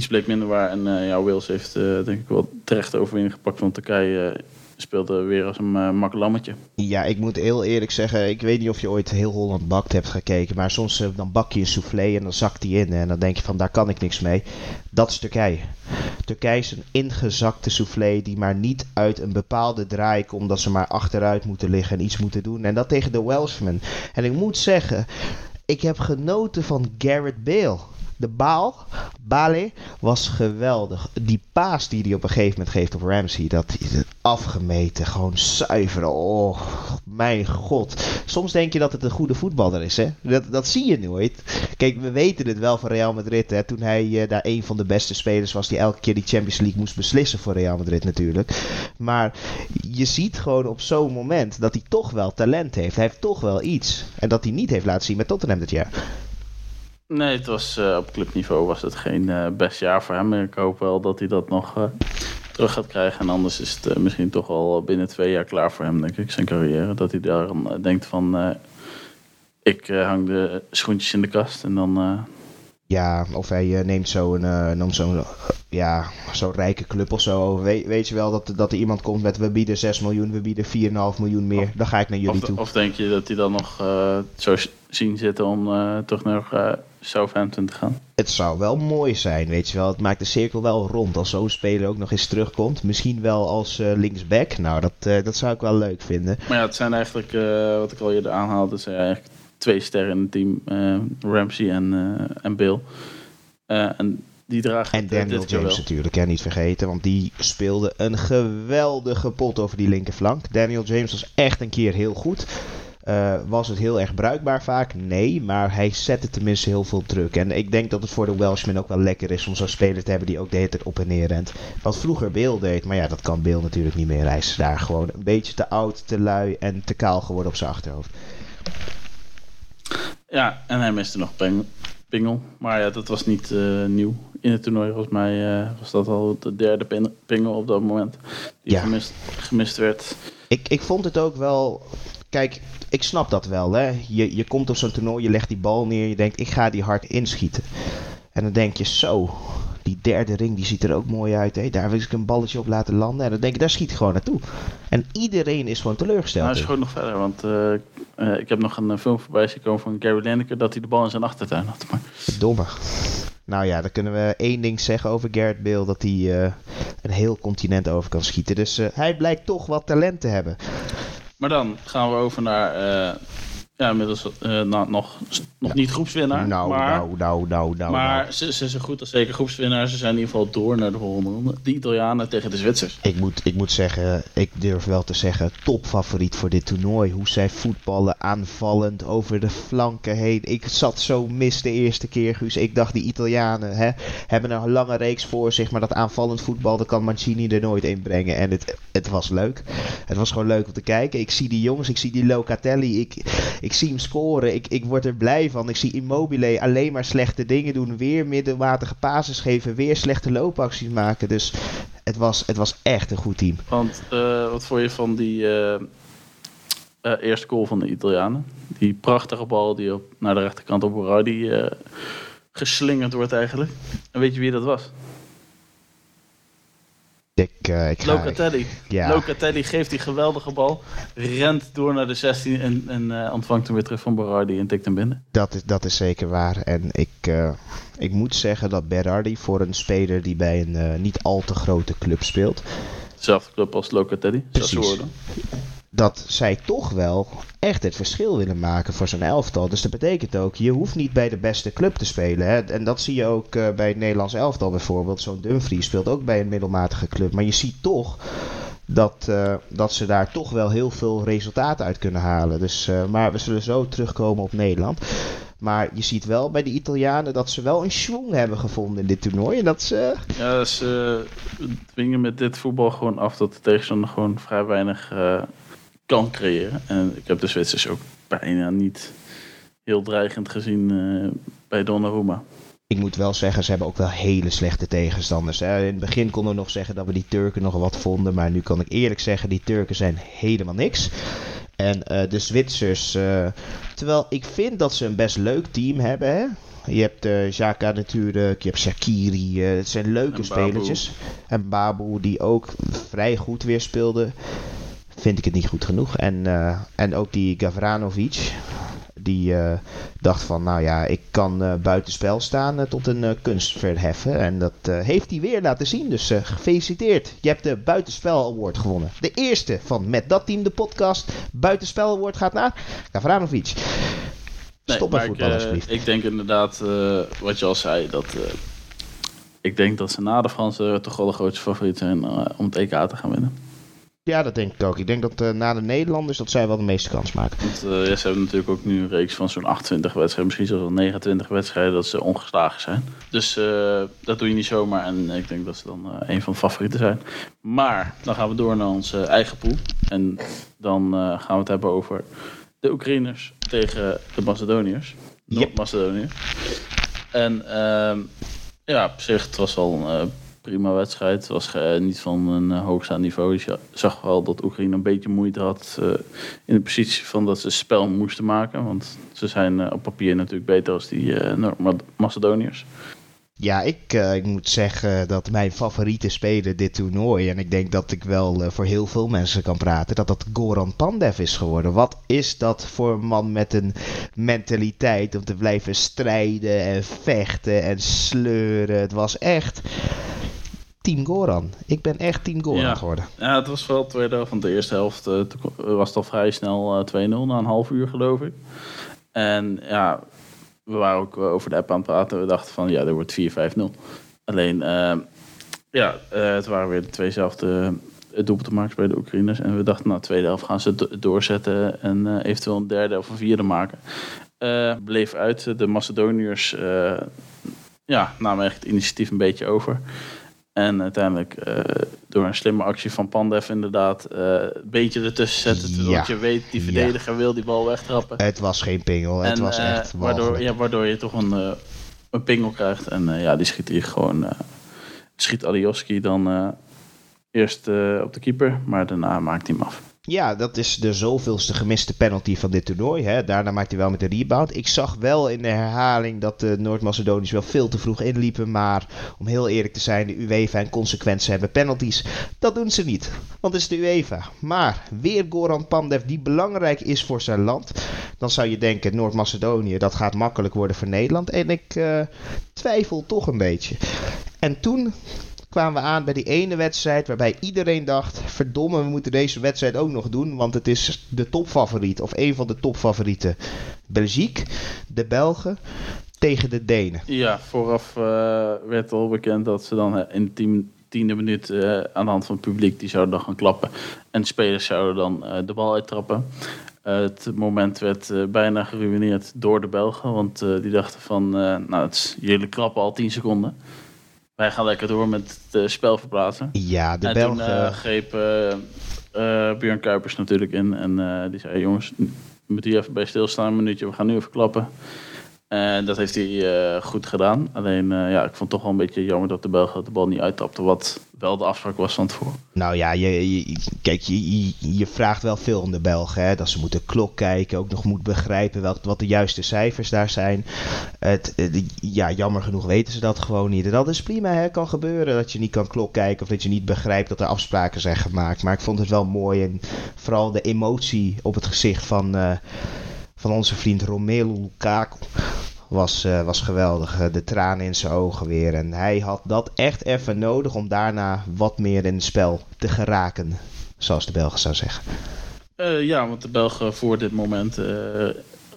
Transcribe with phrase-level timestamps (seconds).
[0.00, 0.70] iets bleek minder waar.
[0.70, 3.60] En eh, ja, Wales heeft eh, denk ik wel terecht overwinning gepakt.
[3.60, 4.42] Want Turkije eh,
[4.80, 6.54] speelde weer als een uh, mak lammetje.
[6.74, 9.92] Ja, ik moet heel eerlijk zeggen, ik weet niet of je ooit heel Holland bakt
[9.92, 12.92] hebt gekeken, maar soms uh, dan bak je een soufflé en dan zakt die in
[12.92, 14.42] en dan denk je van daar kan ik niks mee.
[14.90, 15.58] Dat is Turkije.
[16.24, 20.70] Turkije is een ingezakte soufflé die maar niet uit een bepaalde draai komt, dat ze
[20.70, 22.64] maar achteruit moeten liggen en iets moeten doen.
[22.64, 23.80] En dat tegen de Welshmen.
[24.14, 25.06] En ik moet zeggen,
[25.64, 27.78] ik heb genoten van Garrett Bale.
[28.20, 28.76] De baal,
[29.20, 31.10] Bale, was geweldig.
[31.22, 35.38] Die paas die hij op een gegeven moment geeft op Ramsey, dat is afgemeten, gewoon
[35.38, 36.06] zuiver.
[36.06, 36.60] Oh,
[37.04, 38.06] mijn god.
[38.24, 40.10] Soms denk je dat het een goede voetballer is, hè?
[40.22, 41.42] Dat, dat zie je nooit.
[41.76, 43.62] Kijk, we weten het wel van Real Madrid, hè?
[43.62, 46.60] Toen hij uh, daar een van de beste spelers was die elke keer die Champions
[46.60, 48.50] League moest beslissen voor Real Madrid natuurlijk.
[48.96, 49.32] Maar
[49.90, 52.96] je ziet gewoon op zo'n moment dat hij toch wel talent heeft.
[52.96, 54.04] Hij heeft toch wel iets.
[54.18, 56.18] En dat hij niet heeft laten zien met Tottenham dit jaar.
[57.12, 60.32] Nee, het was, uh, op clubniveau was het geen uh, best jaar voor hem.
[60.32, 61.84] Ik hoop wel dat hij dat nog uh,
[62.52, 63.20] terug gaat krijgen.
[63.20, 66.16] En anders is het eh, misschien toch al binnen twee jaar klaar voor hem, denk
[66.16, 66.94] ik, zijn carrière.
[66.94, 67.48] Dat hij daar
[67.80, 68.56] denkt van,
[69.62, 72.24] ik eh, hang de schoentjes in de kast en dan...
[72.86, 75.24] Ja, of hij neemt zo'n uh, zo'n
[75.68, 77.62] ja, zo'n rijke club of zo.
[77.62, 80.40] Weet, weet je wel dat, dat er iemand komt met we bieden 6 miljoen, we
[80.40, 80.70] bieden 4,5
[81.18, 81.62] miljoen meer.
[81.62, 82.58] Of, dan ga ik naar jullie of, toe.
[82.58, 84.56] Of denk je dat hij dan nog uh, zo
[84.88, 87.98] zien zitten om uh, toch uh, Southampton te gaan?
[88.14, 89.88] Het zou wel mooi zijn, weet je wel.
[89.88, 92.82] Het maakt de cirkel wel rond als zo'n speler ook nog eens terugkomt.
[92.82, 94.58] Misschien wel als uh, linksback.
[94.58, 96.38] Nou, dat, dat zou ik wel leuk vinden.
[96.48, 97.32] Maar ja, het zijn eigenlijk,
[97.78, 100.62] wat ik al eerder aanhaalde, zijn eigenlijk twee sterren in het team.
[101.20, 102.78] Ramsey en, en Bill.
[103.66, 106.88] en die dragen En Daniel James natuurlijk, hè, niet vergeten.
[106.88, 110.52] Want die speelde een geweldige pot over die linkerflank.
[110.52, 112.46] Daniel James was echt een keer heel goed.
[113.10, 114.94] Uh, was het heel erg bruikbaar vaak?
[114.94, 117.36] Nee, maar hij zette tenminste heel veel druk.
[117.36, 120.04] En ik denk dat het voor de Welshmen ook wel lekker is om zo'n speler
[120.04, 121.52] te hebben die ook de hele tijd op en neer rent.
[121.82, 124.28] Wat vroeger Bill deed, maar ja, dat kan Bill natuurlijk niet meer.
[124.28, 127.58] Hij is daar gewoon een beetje te oud, te lui en te kaal geworden op
[127.58, 128.10] zijn achterhoofd.
[130.28, 131.30] Ja, en hij miste nog
[132.08, 132.40] pingel.
[132.58, 134.14] Maar ja, dat was niet uh, nieuw.
[134.40, 137.82] In het toernooi volgens mij uh, was dat al de derde pin pingel op dat
[137.82, 138.16] moment.
[138.62, 138.80] Die ja.
[138.80, 140.16] gemist, gemist werd.
[140.48, 141.82] Ik, ik vond het ook wel...
[142.28, 143.72] Kijk, ik snap dat wel.
[143.72, 143.92] Hè?
[144.08, 146.08] Je, je komt op zo'n toernooi, je legt die bal neer.
[146.08, 147.62] Je denkt, ik ga die hard inschieten.
[148.32, 149.30] En dan denk je, zo...
[149.82, 151.56] Die derde ring die ziet er ook mooi uit.
[151.56, 151.70] Hè?
[151.70, 153.24] Daar wil ik een balletje op laten landen.
[153.24, 154.40] En dan denk ik, daar schiet ik gewoon naartoe.
[154.88, 156.44] En iedereen is gewoon teleurgesteld.
[156.44, 157.18] Nou, is gewoon nog verder.
[157.18, 157.72] Want uh,
[158.20, 160.82] Eh, ik heb nog een eh, film voorbij zien komen van Gary Lineker dat hij
[160.82, 161.84] de bal in zijn achtertuin had.
[161.90, 162.00] Maar
[162.38, 162.64] Domme.
[163.44, 165.84] Nou ja, dan kunnen we één ding zeggen over Garrett Bale.
[165.84, 166.52] Dat hij eh,
[167.02, 168.54] een heel continent over kan schieten.
[168.54, 170.56] Dus eh, hij blijkt toch wat talent te hebben.
[171.40, 173.14] Maar dan gaan we over naar, eh,
[173.80, 175.18] ja, inmiddels eh, nou, nog,
[175.58, 176.46] nog niet groepswinnaar.
[176.48, 177.92] nou, maar nou, nou, nou, nou.
[177.92, 178.32] maar nou.
[178.32, 179.88] Ze, ze zijn goed als zeker groepswinnaar.
[179.88, 181.54] Ze zijn in ieder geval door naar de volgende ronde.
[181.62, 182.98] De Italianen tegen de Zwitsers.
[183.02, 187.12] Ik moet, ik moet zeggen, ik durf wel te zeggen, topfavoriet voor dit toernooi.
[187.12, 190.40] Hoe zij voetballen, aanvallend, over de flanken heen.
[190.42, 192.56] Ik zat zo mis de eerste keer, Guus.
[192.56, 193.90] Ik dacht, die Italianen hè,
[194.26, 195.70] hebben een lange reeks voor zich.
[195.70, 198.36] Maar dat aanvallend voetbal, dat kan Mancini er nooit in brengen.
[198.36, 199.62] En het, het was leuk.
[200.06, 201.20] Het was gewoon leuk om te kijken.
[201.20, 203.00] Ik zie die jongens, ik zie die Locatelli.
[203.00, 203.14] Ik,
[203.60, 204.54] ik zie hem scoren.
[204.54, 205.68] Ik, ik word er blij van.
[205.68, 207.96] Ik zie Immobile alleen maar slechte dingen doen.
[207.96, 209.74] Weer middelmatige passes geven.
[209.74, 211.28] Weer slechte loopacties maken.
[211.28, 211.52] Dus
[212.04, 213.56] het was, het was echt een goed team.
[213.68, 215.74] Want eh, wat vond je van die eh,
[217.00, 218.44] eh, eerste goal van de Italianen?
[218.78, 221.70] Die prachtige bal die op, naar de rechterkant op Borardi eh
[222.52, 223.70] geslingerd wordt eigenlijk.
[224.10, 224.90] En weet je wie dat was?
[227.42, 228.66] Ik, eh, ik ga, Locatelli.
[228.88, 229.08] ja.
[229.08, 230.82] Locatelli geeft die geweldige bal,
[231.14, 234.66] rent door naar de 16 en, en eh, ontvangt hem weer terug van Borardi en
[234.66, 235.24] tikt hem binnen.
[235.30, 236.56] Dat is, dat is zeker waar.
[236.56, 237.50] En ik, eh,
[237.98, 241.94] ik moet zeggen dat Berardi voor een speler die bij een niet al te grote
[241.98, 242.62] club speelt,
[243.18, 244.70] Zelfde club als Locatelli, Precies.
[244.70, 245.04] Sassuolo.
[246.00, 249.68] Dat zij toch wel echt het verschil willen maken voor zo'n elftal.
[249.68, 252.46] Dus dat betekent ook, je hoeft niet bij de beste club te spelen.
[252.46, 252.60] Hè?
[252.60, 255.20] En dat zie je ook eh, bij het Nederlands elftal bijvoorbeeld.
[255.20, 257.32] Zo'n Dumfries speelt ook bij een middelmatige club.
[257.32, 258.18] Maar je ziet toch
[258.84, 262.60] dat, eh, dat ze daar toch wel heel veel resultaten uit kunnen halen.
[262.60, 265.00] Dus, eh, maar we zullen zo terugkomen op Nederland.
[265.58, 269.06] Maar je ziet wel bij de Italianen dat ze wel een schwung hebben gevonden in
[269.06, 269.58] dit toernooi.
[269.58, 270.14] En dat ze...
[270.38, 271.22] Ja, ze
[271.94, 275.12] dwingen met dit voetbal gewoon af dat de tegenstander gewoon vrij weinig
[276.10, 276.82] kan creëren.
[276.86, 279.12] En ik heb de Zwitsers ook bijna niet
[279.84, 282.42] heel dreigend gezien eh, bij Donnarumma.
[282.86, 285.60] Ik moet wel zeggen, ze hebben ook wel hele slechte tegenstanders.
[285.60, 285.78] Hè.
[285.78, 288.34] In het begin konden we nog zeggen dat we die Turken nog wat vonden.
[288.34, 291.10] Maar nu kan ik eerlijk zeggen, die Turken zijn helemaal niks.
[291.76, 293.46] En eh, de Zwitsers, eh,
[293.94, 296.28] terwijl ik vind dat ze een best leuk team hebben.
[296.28, 296.46] Hè?
[296.92, 299.62] Je hebt eh Xhaka natuurlijk, je hebt Shakiri.
[299.62, 301.10] het zijn leuke En spelertjes.
[301.46, 302.68] En Babu, die ook
[303.08, 304.30] vrij goed weer speelde.
[305.20, 306.16] Vind ik het niet goed genoeg.
[306.16, 308.52] En, eh, en ook die Gavranovic.
[309.22, 309.78] Die eh,
[310.20, 314.38] dacht van, nou ja, ik kan eh, buitenspel staan tot een eh, kunst verheffen.
[314.38, 316.08] En dat heeft hij weer laten zien.
[316.10, 317.34] Dus gefeliciteerd.
[317.40, 319.10] Je hebt de Buitenspel Award gewonnen.
[319.20, 321.32] De eerste van Met Dat Team, de podcast.
[321.52, 322.74] Buitenspel Award gaat naar
[323.12, 323.72] Gavranovic.
[324.84, 325.90] Nee, Stop maar met ik, voetbal, alsjeblieft.
[325.90, 326.82] Ik denk inderdaad,
[327.40, 328.26] wat je al zei, dat
[329.60, 332.24] ik denk dat ze na de Fransen toch wel de grootste favoriet zijn
[332.56, 333.69] om het EK te gaan winnen.
[334.22, 334.98] Ja, dat denk ik ook.
[334.98, 337.58] Ik denk dat eh, na de Nederlanders dat zij wel de meeste kans maken.
[337.58, 340.66] Want eh, ja, ze hebben natuurlijk ook nu een reeks van zo'n 28 wedstrijden, misschien
[340.66, 343.04] zelfs wel 29 wedstrijden, dat ze ongeslagen zijn.
[343.30, 346.52] Dus eh, dat doe je niet zomaar en ik denk dat ze dan een van
[346.52, 347.20] de favorieten zijn.
[347.60, 349.76] Maar dan gaan we door naar onze eigen pool.
[350.08, 350.38] En
[350.78, 352.24] dan gaan we het hebben over
[352.80, 355.14] de Oekraïners tegen de Macedoniërs.
[355.44, 355.58] Yep.
[355.58, 356.28] Noord-Macedonië.
[357.30, 358.18] En ehm,
[358.84, 361.40] ja, op zich, het was wel een prima wedstrijd.
[361.40, 363.52] Het was eh, niet van een uh, hoogstaand niveau.
[363.52, 366.08] Dus je zag wel dat Oekraïne een beetje moeite had eh,
[366.64, 368.84] in de positie van dat ze spel moesten maken.
[368.84, 372.84] Want ze zijn eh, op papier natuurlijk beter als die eh, Noord-Macedoniërs.
[373.60, 377.92] Ja, ik, eh, ik moet zeggen dat mijn favoriete speler dit toernooi, en ik denk
[377.92, 381.56] dat ik wel eh, voor heel veel mensen kan praten, dat dat Goran Pandev is
[381.56, 381.92] geworden.
[381.92, 383.94] Wat is dat voor een man met een
[384.34, 389.00] mentaliteit om te blijven strijden en vechten en sleuren?
[389.00, 389.80] Het was echt
[391.00, 391.70] Team Goran.
[391.86, 392.94] Ik ben echt Team Goran Ja.
[392.94, 393.24] geworden.
[393.38, 394.50] Ja, het was wel de tweede helft.
[394.50, 395.22] Want de eerste helft
[395.60, 398.52] ko- was het al vrij snel eh, 2-0 na een half uur, geloof ik.
[399.32, 400.20] En ja,
[400.84, 402.40] we waren ook over de app aan het praten.
[402.40, 403.90] We dachten van, ja, er wordt 4-5-0.
[404.44, 404.78] Alleen,
[405.90, 407.92] ja, het waren weer de tweezelfde
[408.34, 409.60] uh, doelpuntenmakers bij de Oekraïners.
[409.60, 413.28] En we dachten, nou, tweede helft gaan ze do- doorzetten en eventueel een derde of
[413.28, 413.98] een vierde maken.
[415.04, 415.78] Bleef uit.
[415.78, 416.76] De Macedoniërs
[418.04, 420.00] ja, namen echt het initiatief een beetje over.
[420.72, 421.80] En uiteindelijk eh,
[422.28, 426.04] door een slimme actie van Pandev inderdaad eh, een beetje ertussen zetten.
[426.04, 426.10] Ja.
[426.10, 428.42] Want je weet, die verdediger wil die bal wegtrappen.
[428.42, 431.76] Het was geen pingel, het was eh, echt waardoor, ja, waardoor je toch een,
[432.30, 433.08] een pingel krijgt.
[433.08, 434.48] En ja, die schiet hier gewoon...
[435.36, 436.74] schiet Alioski dan
[437.50, 440.02] Eerst uh, op de keeper, maar daarna maakt hij hem af.
[440.22, 443.24] Ja, dat is de zoveelste gemiste penalty van dit toernooi.
[443.24, 443.44] Hè.
[443.44, 444.76] Daarna maakt hij wel met de rebound.
[444.76, 448.70] Ik zag wel in de herhaling dat de Noord-Macedoniërs wel veel te vroeg inliepen.
[448.70, 449.06] Maar
[449.38, 452.24] om heel eerlijk te zijn, de UEFA en consequent ze hebben penalties.
[452.58, 454.42] Dat doen ze niet, want het is de UEFA.
[454.58, 457.92] Maar weer Goran Pandev die belangrijk is voor zijn land.
[458.38, 461.50] Dan zou je denken, Noord-Macedonië, dat gaat makkelijk worden voor Nederland.
[461.50, 462.20] En ik uh,
[462.72, 463.96] twijfel toch een beetje.
[464.58, 465.12] En toen
[465.70, 469.96] kwamen we aan bij die ene wedstrijd waarbij iedereen dacht: verdomme, we moeten deze wedstrijd
[469.96, 473.56] ook nog doen, want het is de topfavoriet of een van de topfavorieten.
[474.06, 474.64] Belgique,
[475.08, 475.78] de Belgen
[476.38, 477.22] tegen de Denen.
[477.26, 478.22] Ja, vooraf uh,
[478.86, 482.54] werd al bekend dat ze dan in de tiende minuut uh, aan de hand van
[482.54, 483.90] het publiek die zouden dan gaan klappen
[484.30, 486.46] en de spelers zouden dan de bal uittrappen.
[487.02, 492.36] het moment werd bijna geruineerd door de Belgen, want die dachten van, nou, het is,
[492.40, 493.76] jullie klappen al 10 seconden.
[494.60, 496.68] Wij gaan lekker door met het spel verplaatsen.
[496.72, 497.56] Ja, de en Belgen...
[497.56, 500.94] toen uh, greep uh, Björn Kuipers natuurlijk in.
[500.94, 502.12] En die zei, jongens,
[502.66, 504.06] moet hier even bij stilstaan een minuutje.
[504.06, 504.88] We gaan nu even klappen.
[505.68, 507.68] En dat heeft hij goed gedaan.
[507.72, 510.28] Alleen, ja, ik vond het toch wel een beetje jammer dat de Belgen de bal
[510.28, 510.82] niet uittrapte.
[510.82, 512.54] Wat wel de afspraak was van tevoren.
[512.72, 516.42] Nou ja, je, kijk, je, je, vraagt wel veel aan de Belgen.
[516.42, 516.54] Hè?
[516.54, 520.30] Dat ze moeten klok kijken, ook nog moet begrijpen welk, wat de juiste cijfers daar
[520.30, 520.66] zijn.
[521.18, 521.54] Het,
[522.00, 523.90] ja, jammer genoeg weten ze dat gewoon niet.
[523.90, 524.70] Dat is prima, hè?
[524.70, 527.46] kan gebeuren dat je niet kan klok kijken of dat je niet begrijpt dat er
[527.46, 528.62] afspraken zijn gemaakt.
[528.62, 529.80] Maar ik vond het wel mooi en
[530.14, 532.52] vooral de emotie op het gezicht van, uh,
[533.36, 535.16] van onze vriend Romelu Lukaku
[535.90, 537.30] was, uh, was geweldig.
[537.30, 538.74] de tranen in zijn ogen weer.
[538.74, 542.88] En hij had dat echt even nodig om daarna wat meer in het spel te
[542.88, 543.58] geraken.
[543.98, 545.02] Zoals de Belgen zou zeggen.
[545.76, 547.86] Uh, ja, want de Belgen voor dit moment uh,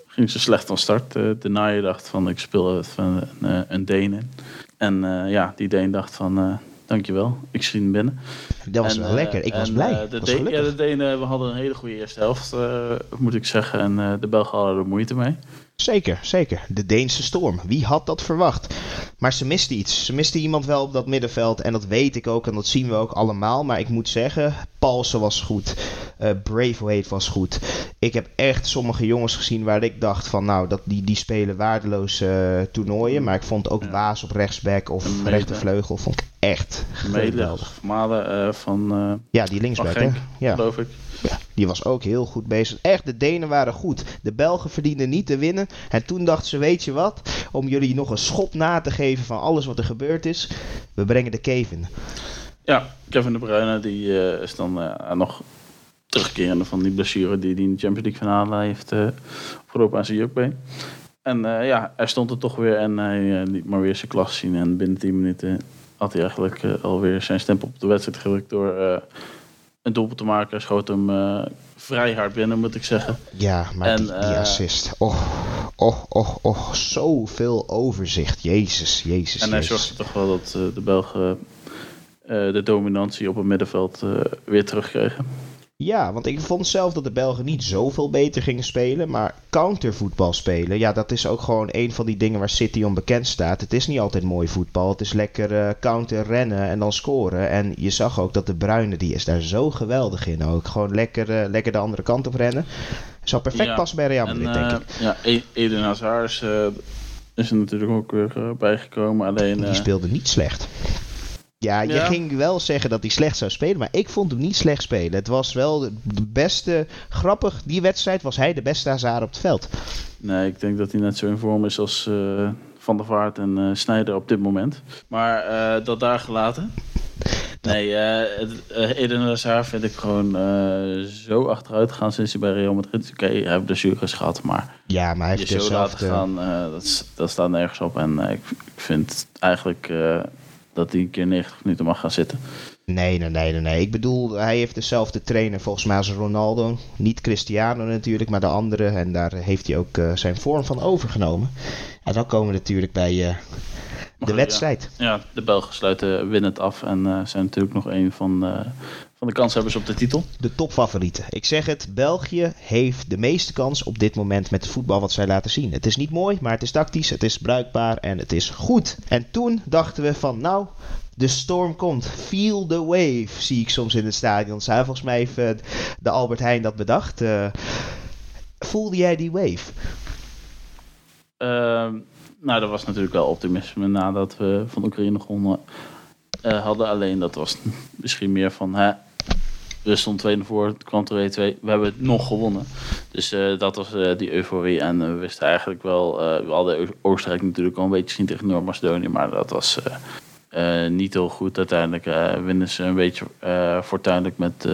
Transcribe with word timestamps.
ging 0.07 0.29
ze 0.29 0.39
slecht 0.39 0.65
van 0.65 0.77
start. 0.77 1.13
De 1.13 1.49
Naaien 1.49 1.83
dacht 1.83 2.07
van 2.07 2.29
ik 2.29 2.39
speel 2.39 2.83
van 2.83 3.21
een, 3.41 3.65
een 3.67 3.85
Deen 3.85 4.31
En 4.77 5.01
ja, 5.27 5.53
die 5.55 5.67
Deen 5.67 5.91
dacht 5.91 6.15
van 6.15 6.59
dankjewel, 6.85 7.37
ik 7.51 7.63
schiet 7.63 7.81
hem 7.81 7.91
binnen. 7.91 8.19
Dat 8.65 8.83
was 8.83 8.95
en, 8.95 9.01
wel 9.01 9.13
lekker, 9.13 9.43
ik 9.43 9.53
was 9.53 9.71
blij. 9.71 10.07
De, 10.09 10.19
was 10.19 10.29
de, 10.29 10.49
ja, 10.49 10.61
de 10.61 10.75
Denen 10.75 11.19
we 11.19 11.25
hadden 11.25 11.49
een 11.49 11.55
hele 11.55 11.73
goede 11.73 11.95
eerste 11.95 12.19
helft, 12.19 12.55
moet 13.17 13.35
ik 13.35 13.45
zeggen. 13.45 13.79
En 13.79 14.19
de 14.19 14.27
Belgen 14.27 14.57
hadden 14.57 14.77
er 14.77 14.87
moeite 14.87 15.15
mee. 15.15 15.35
Zeker, 15.75 16.19
zeker. 16.21 16.65
De 16.67 16.85
Deense 16.85 17.23
storm. 17.23 17.59
Wie 17.65 17.85
had 17.85 18.05
dat 18.05 18.21
verwacht? 18.21 18.73
Maar 19.17 19.33
ze 19.33 19.45
miste 19.45 19.73
iets. 19.73 20.05
Ze 20.05 20.13
miste 20.13 20.37
iemand 20.37 20.65
wel 20.65 20.83
op 20.83 20.93
dat 20.93 21.07
middenveld. 21.07 21.61
En 21.61 21.71
dat 21.71 21.85
weet 21.85 22.15
ik 22.15 22.27
ook 22.27 22.47
en 22.47 22.53
dat 22.53 22.67
zien 22.67 22.87
we 22.87 22.95
ook 22.95 23.11
allemaal. 23.11 23.63
Maar 23.63 23.79
ik 23.79 23.89
moet 23.89 24.09
zeggen, 24.09 24.55
Paulsen 24.79 25.19
was 25.19 25.41
goed. 25.41 25.75
Uh, 26.21 26.29
Braithwaite 26.43 27.09
was 27.09 27.27
goed. 27.27 27.59
Ik 27.99 28.13
heb 28.13 28.29
echt 28.35 28.67
sommige 28.67 29.05
jongens 29.05 29.35
gezien 29.35 29.63
waar 29.63 29.83
ik 29.83 30.01
dacht 30.01 30.27
van... 30.27 30.45
Nou, 30.45 30.67
dat, 30.67 30.81
die, 30.83 31.03
die 31.03 31.15
spelen 31.15 31.57
waardeloze 31.57 32.55
uh, 32.59 32.65
toernooien. 32.71 33.23
Maar 33.23 33.35
ik 33.35 33.43
vond 33.43 33.69
ook 33.69 33.83
ja. 33.83 33.89
Waas 33.89 34.23
op 34.23 34.31
rechtsback 34.31 34.89
of 34.89 35.07
rechtervleugel 35.23 35.97
vond 35.97 36.21
ik 36.21 36.27
echt 36.39 36.85
geweldig. 36.91 37.79
Malen 37.81 38.47
uh, 38.47 38.53
van... 38.53 39.21
ja, 39.31 39.45
die 39.45 39.61
linksback, 39.61 39.95
hè? 39.95 40.09
Ja. 40.37 40.55
geloof 40.55 40.77
ik. 40.77 40.87
Ja, 41.21 41.37
die 41.53 41.67
was 41.67 41.85
ook 41.85 42.03
heel 42.03 42.25
goed 42.25 42.47
bezig. 42.47 42.77
Echt, 42.81 43.05
de 43.05 43.17
Denen 43.17 43.49
waren 43.49 43.73
goed. 43.73 44.03
De 44.21 44.33
Belgen 44.33 44.69
verdienden 44.69 45.09
niet 45.09 45.25
te 45.25 45.37
winnen. 45.37 45.67
En 45.89 46.05
toen 46.05 46.25
dachten 46.25 46.47
ze, 46.47 46.57
weet 46.57 46.83
je 46.83 46.91
wat? 46.91 47.21
Om 47.51 47.67
jullie 47.67 47.95
nog 47.95 48.09
een 48.09 48.17
schop 48.17 48.53
na 48.53 48.81
te 48.81 48.91
geven 48.91 49.23
van 49.23 49.39
alles 49.39 49.65
wat 49.65 49.77
er 49.77 49.83
gebeurd 49.83 50.25
is. 50.25 50.51
We 50.93 51.05
brengen 51.05 51.31
de 51.31 51.37
Kevin. 51.37 51.85
Ja, 52.63 52.95
Kevin 53.09 53.33
de 53.33 53.39
Bruyne 53.39 53.79
die 53.79 54.05
uh, 54.05 54.41
is 54.41 54.55
dan 54.55 54.81
uh, 54.81 55.11
nog 55.11 55.41
terugkerende 56.05 56.65
van 56.65 56.83
die 56.83 56.91
blessure 56.91 57.39
die 57.39 57.53
hij 57.53 57.63
in 57.63 57.73
de 57.73 57.79
Champions 57.79 58.07
League 58.07 58.21
finale 58.21 58.65
heeft 58.65 58.91
uh, 58.91 59.07
opgelopen 59.61 59.97
aan 59.97 60.05
zijn 60.05 60.17
jukbeen. 60.17 60.57
En 61.21 61.39
ja, 61.41 61.93
hij 61.95 62.07
stond 62.07 62.31
er 62.31 62.37
toch 62.37 62.55
weer 62.55 62.77
en 62.77 62.97
hij 62.97 63.43
liet 63.43 63.65
maar 63.65 63.81
weer 63.81 63.95
zijn 63.95 64.07
klas 64.07 64.37
zien. 64.37 64.55
En 64.55 64.77
binnen 64.77 64.97
10 64.97 65.21
minuten 65.21 65.59
had 65.97 66.13
hij 66.13 66.21
eigenlijk 66.21 66.63
alweer 66.81 67.21
zijn 67.21 67.39
stempel 67.39 67.67
op 67.67 67.79
de 67.79 67.87
wedstrijd 67.87 68.17
gedrukt 68.17 68.49
door 68.49 69.01
een 69.83 69.93
doelpunt 69.93 70.17
te 70.17 70.23
maken. 70.23 70.61
Schoot 70.61 70.87
hem 70.87 71.09
uh, 71.09 71.45
vrij 71.75 72.13
hard 72.13 72.33
binnen, 72.33 72.59
moet 72.59 72.75
ik 72.75 72.83
zeggen. 72.83 73.17
Ja, 73.31 73.67
maar 73.75 73.87
en, 73.87 73.97
die, 73.97 74.05
die 74.05 74.15
uh, 74.15 74.39
assist. 74.39 74.95
Oh, 74.97 75.21
oh, 75.75 76.03
oh, 76.09 76.35
oh. 76.41 76.73
Zoveel 76.73 77.69
overzicht. 77.69 78.43
Jezus, 78.43 79.01
jezus, 79.03 79.41
En 79.41 79.49
hij 79.49 79.59
jezus. 79.59 79.77
zorgde 79.77 80.03
toch 80.03 80.13
wel 80.13 80.27
dat 80.27 80.53
uh, 80.57 80.75
de 80.75 80.81
Belgen 80.81 81.39
de 82.27 82.61
dominantie 82.63 83.29
op 83.29 83.35
het 83.35 83.45
middenveld 83.45 84.03
weer 84.43 84.65
terugkregen. 84.65 85.25
Ja, 85.83 86.13
want 86.13 86.25
ik 86.25 86.39
vond 86.39 86.67
zelf 86.67 86.93
dat 86.93 87.03
de 87.03 87.11
Belgen 87.11 87.45
niet 87.45 87.63
zoveel 87.63 88.09
beter 88.09 88.41
gingen 88.41 88.63
spelen. 88.63 89.09
Maar 89.09 89.35
countervoetbal 89.49 90.33
spelen, 90.33 90.79
ja, 90.79 90.93
dat 90.93 91.11
is 91.11 91.27
ook 91.27 91.41
gewoon 91.41 91.69
een 91.71 91.91
van 91.91 92.05
die 92.05 92.17
dingen 92.17 92.39
waar 92.39 92.49
City 92.49 92.83
om 92.83 92.93
bekend 92.93 93.27
staat. 93.27 93.61
Het 93.61 93.73
is 93.73 93.87
niet 93.87 93.99
altijd 93.99 94.23
mooi 94.23 94.47
voetbal. 94.47 94.89
Het 94.89 95.01
is 95.01 95.13
lekker 95.13 95.51
uh, 95.51 95.69
counter 95.79 96.25
rennen 96.25 96.69
en 96.69 96.79
dan 96.79 96.93
scoren. 96.93 97.49
En 97.49 97.73
je 97.77 97.89
zag 97.89 98.19
ook 98.19 98.33
dat 98.33 98.45
de 98.45 98.55
Bruine, 98.55 98.97
die 98.97 99.13
is 99.13 99.25
daar 99.25 99.41
zo 99.41 99.71
geweldig 99.71 100.27
in 100.27 100.43
ook. 100.43 100.67
Gewoon 100.67 100.93
lekker, 100.95 101.29
uh, 101.29 101.49
lekker 101.49 101.71
de 101.71 101.77
andere 101.77 102.01
kant 102.01 102.27
op 102.27 102.35
rennen. 102.35 102.65
Zou 103.23 103.41
perfect 103.41 103.69
ja, 103.69 103.75
passen 103.75 103.97
bij 103.97 104.07
Real 104.07 104.25
Madrid, 104.25 104.45
en, 104.45 104.53
denk 104.53 104.71
uh, 104.71 104.77
ik. 104.77 104.83
Ja, 104.99 105.17
Eden 105.53 105.81
Hazard 105.81 106.29
is, 106.31 106.43
is 107.33 107.49
er 107.49 107.55
natuurlijk 107.55 107.91
ook 107.91 108.11
weer 108.11 108.55
bijgekomen. 108.57 109.27
Alleen, 109.27 109.61
Die 109.61 109.73
speelde 109.73 110.07
niet 110.07 110.27
slecht. 110.27 110.67
Ja, 111.63 111.81
je 111.81 111.93
Ja. 111.93 112.05
ging 112.05 112.35
wel 112.37 112.59
zeggen 112.59 112.89
dat 112.89 113.01
hij 113.01 113.09
slecht 113.09 113.37
zou 113.37 113.51
spelen, 113.51 113.77
maar 113.77 113.87
ik 113.91 114.09
vond 114.09 114.31
hem 114.31 114.39
niet 114.39 114.55
slecht 114.55 114.81
spelen. 114.81 115.13
Het 115.13 115.27
was 115.27 115.53
wel 115.53 115.79
de 115.79 115.91
de 116.03 116.25
beste, 116.25 116.87
grappig, 117.09 117.61
die 117.65 117.81
wedstrijd 117.81 118.21
was 118.21 118.37
hij 118.37 118.53
de 118.53 118.61
beste 118.61 118.89
Hazard 118.89 119.23
op 119.23 119.29
het 119.29 119.39
veld. 119.39 119.69
Nee, 120.17 120.47
ik 120.47 120.59
denk 120.59 120.77
dat 120.77 120.91
hij 120.91 121.01
net 121.01 121.17
zo 121.17 121.27
in 121.27 121.37
vorm 121.37 121.65
is 121.65 121.79
als 121.79 122.07
eh, 122.07 122.49
Van 122.77 122.97
der 122.97 123.05
Vaart 123.05 123.37
en 123.37 123.57
eh 123.57 123.69
Snijder 123.73 124.15
op 124.15 124.27
dit 124.27 124.39
moment. 124.39 124.81
Maar 125.07 125.39
eh, 125.43 125.85
dat 125.85 125.99
daar 125.99 126.19
gelaten. 126.19 126.73
Nee, 127.61 127.95
eh 127.95 128.39
het- 128.39 128.67
eh, 128.71 128.97
Eden 129.03 129.21
Hazard 129.21 129.67
vind 129.67 129.83
ik 129.83 129.91
gewoon 129.93 130.35
eh, 130.37 131.01
zo 131.07 131.45
achteruit 131.45 131.91
gaan 131.91 132.11
sinds 132.11 132.31
hij 132.31 132.41
bij 132.41 132.51
Real 132.53 132.73
Madrid 132.73 133.03
is. 133.03 133.11
Oké, 133.11 133.25
hij 133.25 133.51
heeft 133.51 133.65
blessures 133.65 134.13
gehad, 134.13 134.41
maar 134.41 134.73
Ja, 134.87 135.13
maar 135.13 135.27
hij 135.27 135.37
je 135.37 135.45
heeft 135.47 135.63
zo 135.65 135.71
laten 135.73 135.97
dezelfde... 135.99 136.35
gaan, 136.35 136.71
dat, 137.15 137.29
staat 137.29 137.49
nergens 137.49 137.79
op. 137.81 137.97
En 137.97 138.19
ik, 138.19 138.39
ik 138.49 138.57
vind 138.75 139.27
eigenlijk 139.39 139.87
eh, 139.89 140.19
dat 140.73 140.91
hij 140.91 141.01
een 141.01 141.09
keer 141.09 141.27
90 141.27 141.63
minuten 141.63 141.85
mag 141.85 141.99
gaan 141.99 142.11
zitten. 142.11 142.39
Nee, 142.85 143.17
nee, 143.17 143.29
nee, 143.29 143.53
nee. 143.53 143.81
Ik 143.81 143.91
bedoel, 143.91 144.31
hij 144.31 144.57
heeft 144.57 144.75
dezelfde 144.75 145.21
trainer 145.21 145.59
volgens 145.59 145.85
mij 145.85 145.97
als 145.97 146.11
Ronaldo. 146.11 146.77
Niet 146.95 147.21
Cristiano 147.21 147.83
natuurlijk, 147.83 148.29
maar 148.29 148.39
de 148.39 148.47
andere. 148.47 148.87
En 148.87 149.11
daar 149.11 149.33
heeft 149.33 149.67
hij 149.67 149.77
ook 149.77 149.97
eh, 149.97 150.15
zijn 150.15 150.37
vorm 150.37 150.65
van 150.65 150.81
overgenomen. 150.81 151.49
En 152.03 152.13
dan 152.13 152.25
komen 152.25 152.47
we 152.47 152.53
natuurlijk 152.53 152.91
bij 152.91 153.27
eh, 153.29 153.35
de 154.17 154.33
wedstrijd. 154.33 154.89
Ja, 154.97 155.19
de 155.33 155.41
Belgen 155.41 155.73
sluiten 155.73 156.29
winnend 156.29 156.59
af 156.59 156.83
en 156.83 157.05
eh, 157.05 157.25
zijn 157.25 157.43
natuurlijk 157.43 157.73
nog 157.73 157.85
een 157.85 158.11
van, 158.11 158.43
van 159.23 159.33
de 159.33 159.39
kanshebbers 159.39 159.75
op 159.75 159.85
de 159.85 159.93
titel. 159.93 160.23
De 160.39 160.55
topfavorieten. 160.55 161.25
Ik 161.29 161.45
zeg 161.45 161.65
het, 161.65 161.87
België 161.89 162.53
heeft 162.55 163.09
de 163.09 163.17
meeste 163.17 163.53
kans 163.53 163.83
op 163.83 163.99
dit 163.99 164.15
moment 164.15 164.51
met 164.51 164.63
het 164.63 164.71
voetbal 164.71 164.99
wat 164.99 165.11
zij 165.11 165.27
laten 165.27 165.51
zien. 165.51 165.71
Het 165.71 165.85
is 165.85 165.95
niet 165.95 166.09
mooi, 166.09 166.37
maar 166.41 166.51
het 166.51 166.61
is 166.61 166.71
tactisch, 166.71 167.09
het 167.09 167.23
is 167.23 167.37
bruikbaar 167.37 167.97
en 167.97 168.17
het 168.17 168.31
is 168.31 168.49
goed. 168.49 168.97
En 169.07 169.31
toen 169.31 169.61
dachten 169.65 170.03
we 170.03 170.13
van, 170.13 170.41
nou, 170.41 170.65
de 171.15 171.27
storm 171.27 171.75
komt. 171.75 172.05
Feel 172.05 172.65
the 172.65 172.85
wave, 172.85 173.27
zie 173.41 173.61
ik 173.61 173.69
soms 173.69 173.95
in 173.95 174.05
het 174.05 174.13
stadion. 174.13 174.61
Zou 174.61 174.85
volgens 174.85 175.05
mij 175.05 175.17
heeft 175.17 175.63
de 175.99 176.09
Albert 176.09 176.39
Heijn 176.39 176.61
dat 176.61 176.75
bedacht. 176.75 177.21
Eh, 177.21 177.47
voelde 178.59 178.95
jij 178.95 179.15
die 179.15 179.31
wave? 179.31 179.71
Ehm, 181.37 181.97
nou, 182.39 182.59
dat 182.59 182.69
was 182.69 182.85
natuurlijk 182.85 183.13
wel 183.13 183.27
optimisme 183.27 183.87
nadat 183.87 184.37
we 184.37 184.63
van 184.67 184.83
Oekraïne 184.83 185.19
gewonnen 185.19 185.59
eh, 186.41 186.63
hadden. 186.63 186.87
Alleen 186.87 187.19
dat 187.19 187.35
was 187.35 187.57
misschien 187.95 188.31
meer 188.31 188.51
van... 188.51 188.75
Hè, 188.75 188.91
we 189.83 189.95
stonden 189.95 190.21
2 190.21 190.35
naar 190.35 190.45
voor, 190.45 190.75
kwam 190.83 191.05
er 191.07 191.31
2-2. 191.31 191.35
We 191.35 191.69
hebben 191.69 191.87
het 191.87 192.01
nog 192.01 192.27
gewonnen. 192.27 192.65
Dus 193.11 193.31
eh, 193.31 193.59
dat 193.59 193.75
was 193.75 193.93
eh, 193.93 194.17
die 194.17 194.31
euforie. 194.31 194.79
En 194.79 195.01
eh, 195.01 195.07
we 195.07 195.13
wisten 195.13 195.47
eigenlijk 195.47 195.83
wel... 195.83 196.17
we 196.45 196.51
hadden 196.51 196.89
Oostenrijk 197.01 197.41
natuurlijk 197.41 197.77
al 197.77 197.83
een 197.83 197.89
beetje 197.89 198.09
gezien 198.09 198.25
tegen 198.25 198.47
Noord-Macedonië. 198.47 199.07
Maar 199.07 199.29
dat 199.29 199.49
was 199.49 199.79
niet 200.89 201.13
heel 201.13 201.29
goed. 201.29 201.57
Uiteindelijk 201.57 202.05
winnen 202.45 202.69
ze 202.69 202.83
een 202.83 202.95
beetje 202.95 203.25
fortuinlijk 203.83 204.37
met 204.37 204.67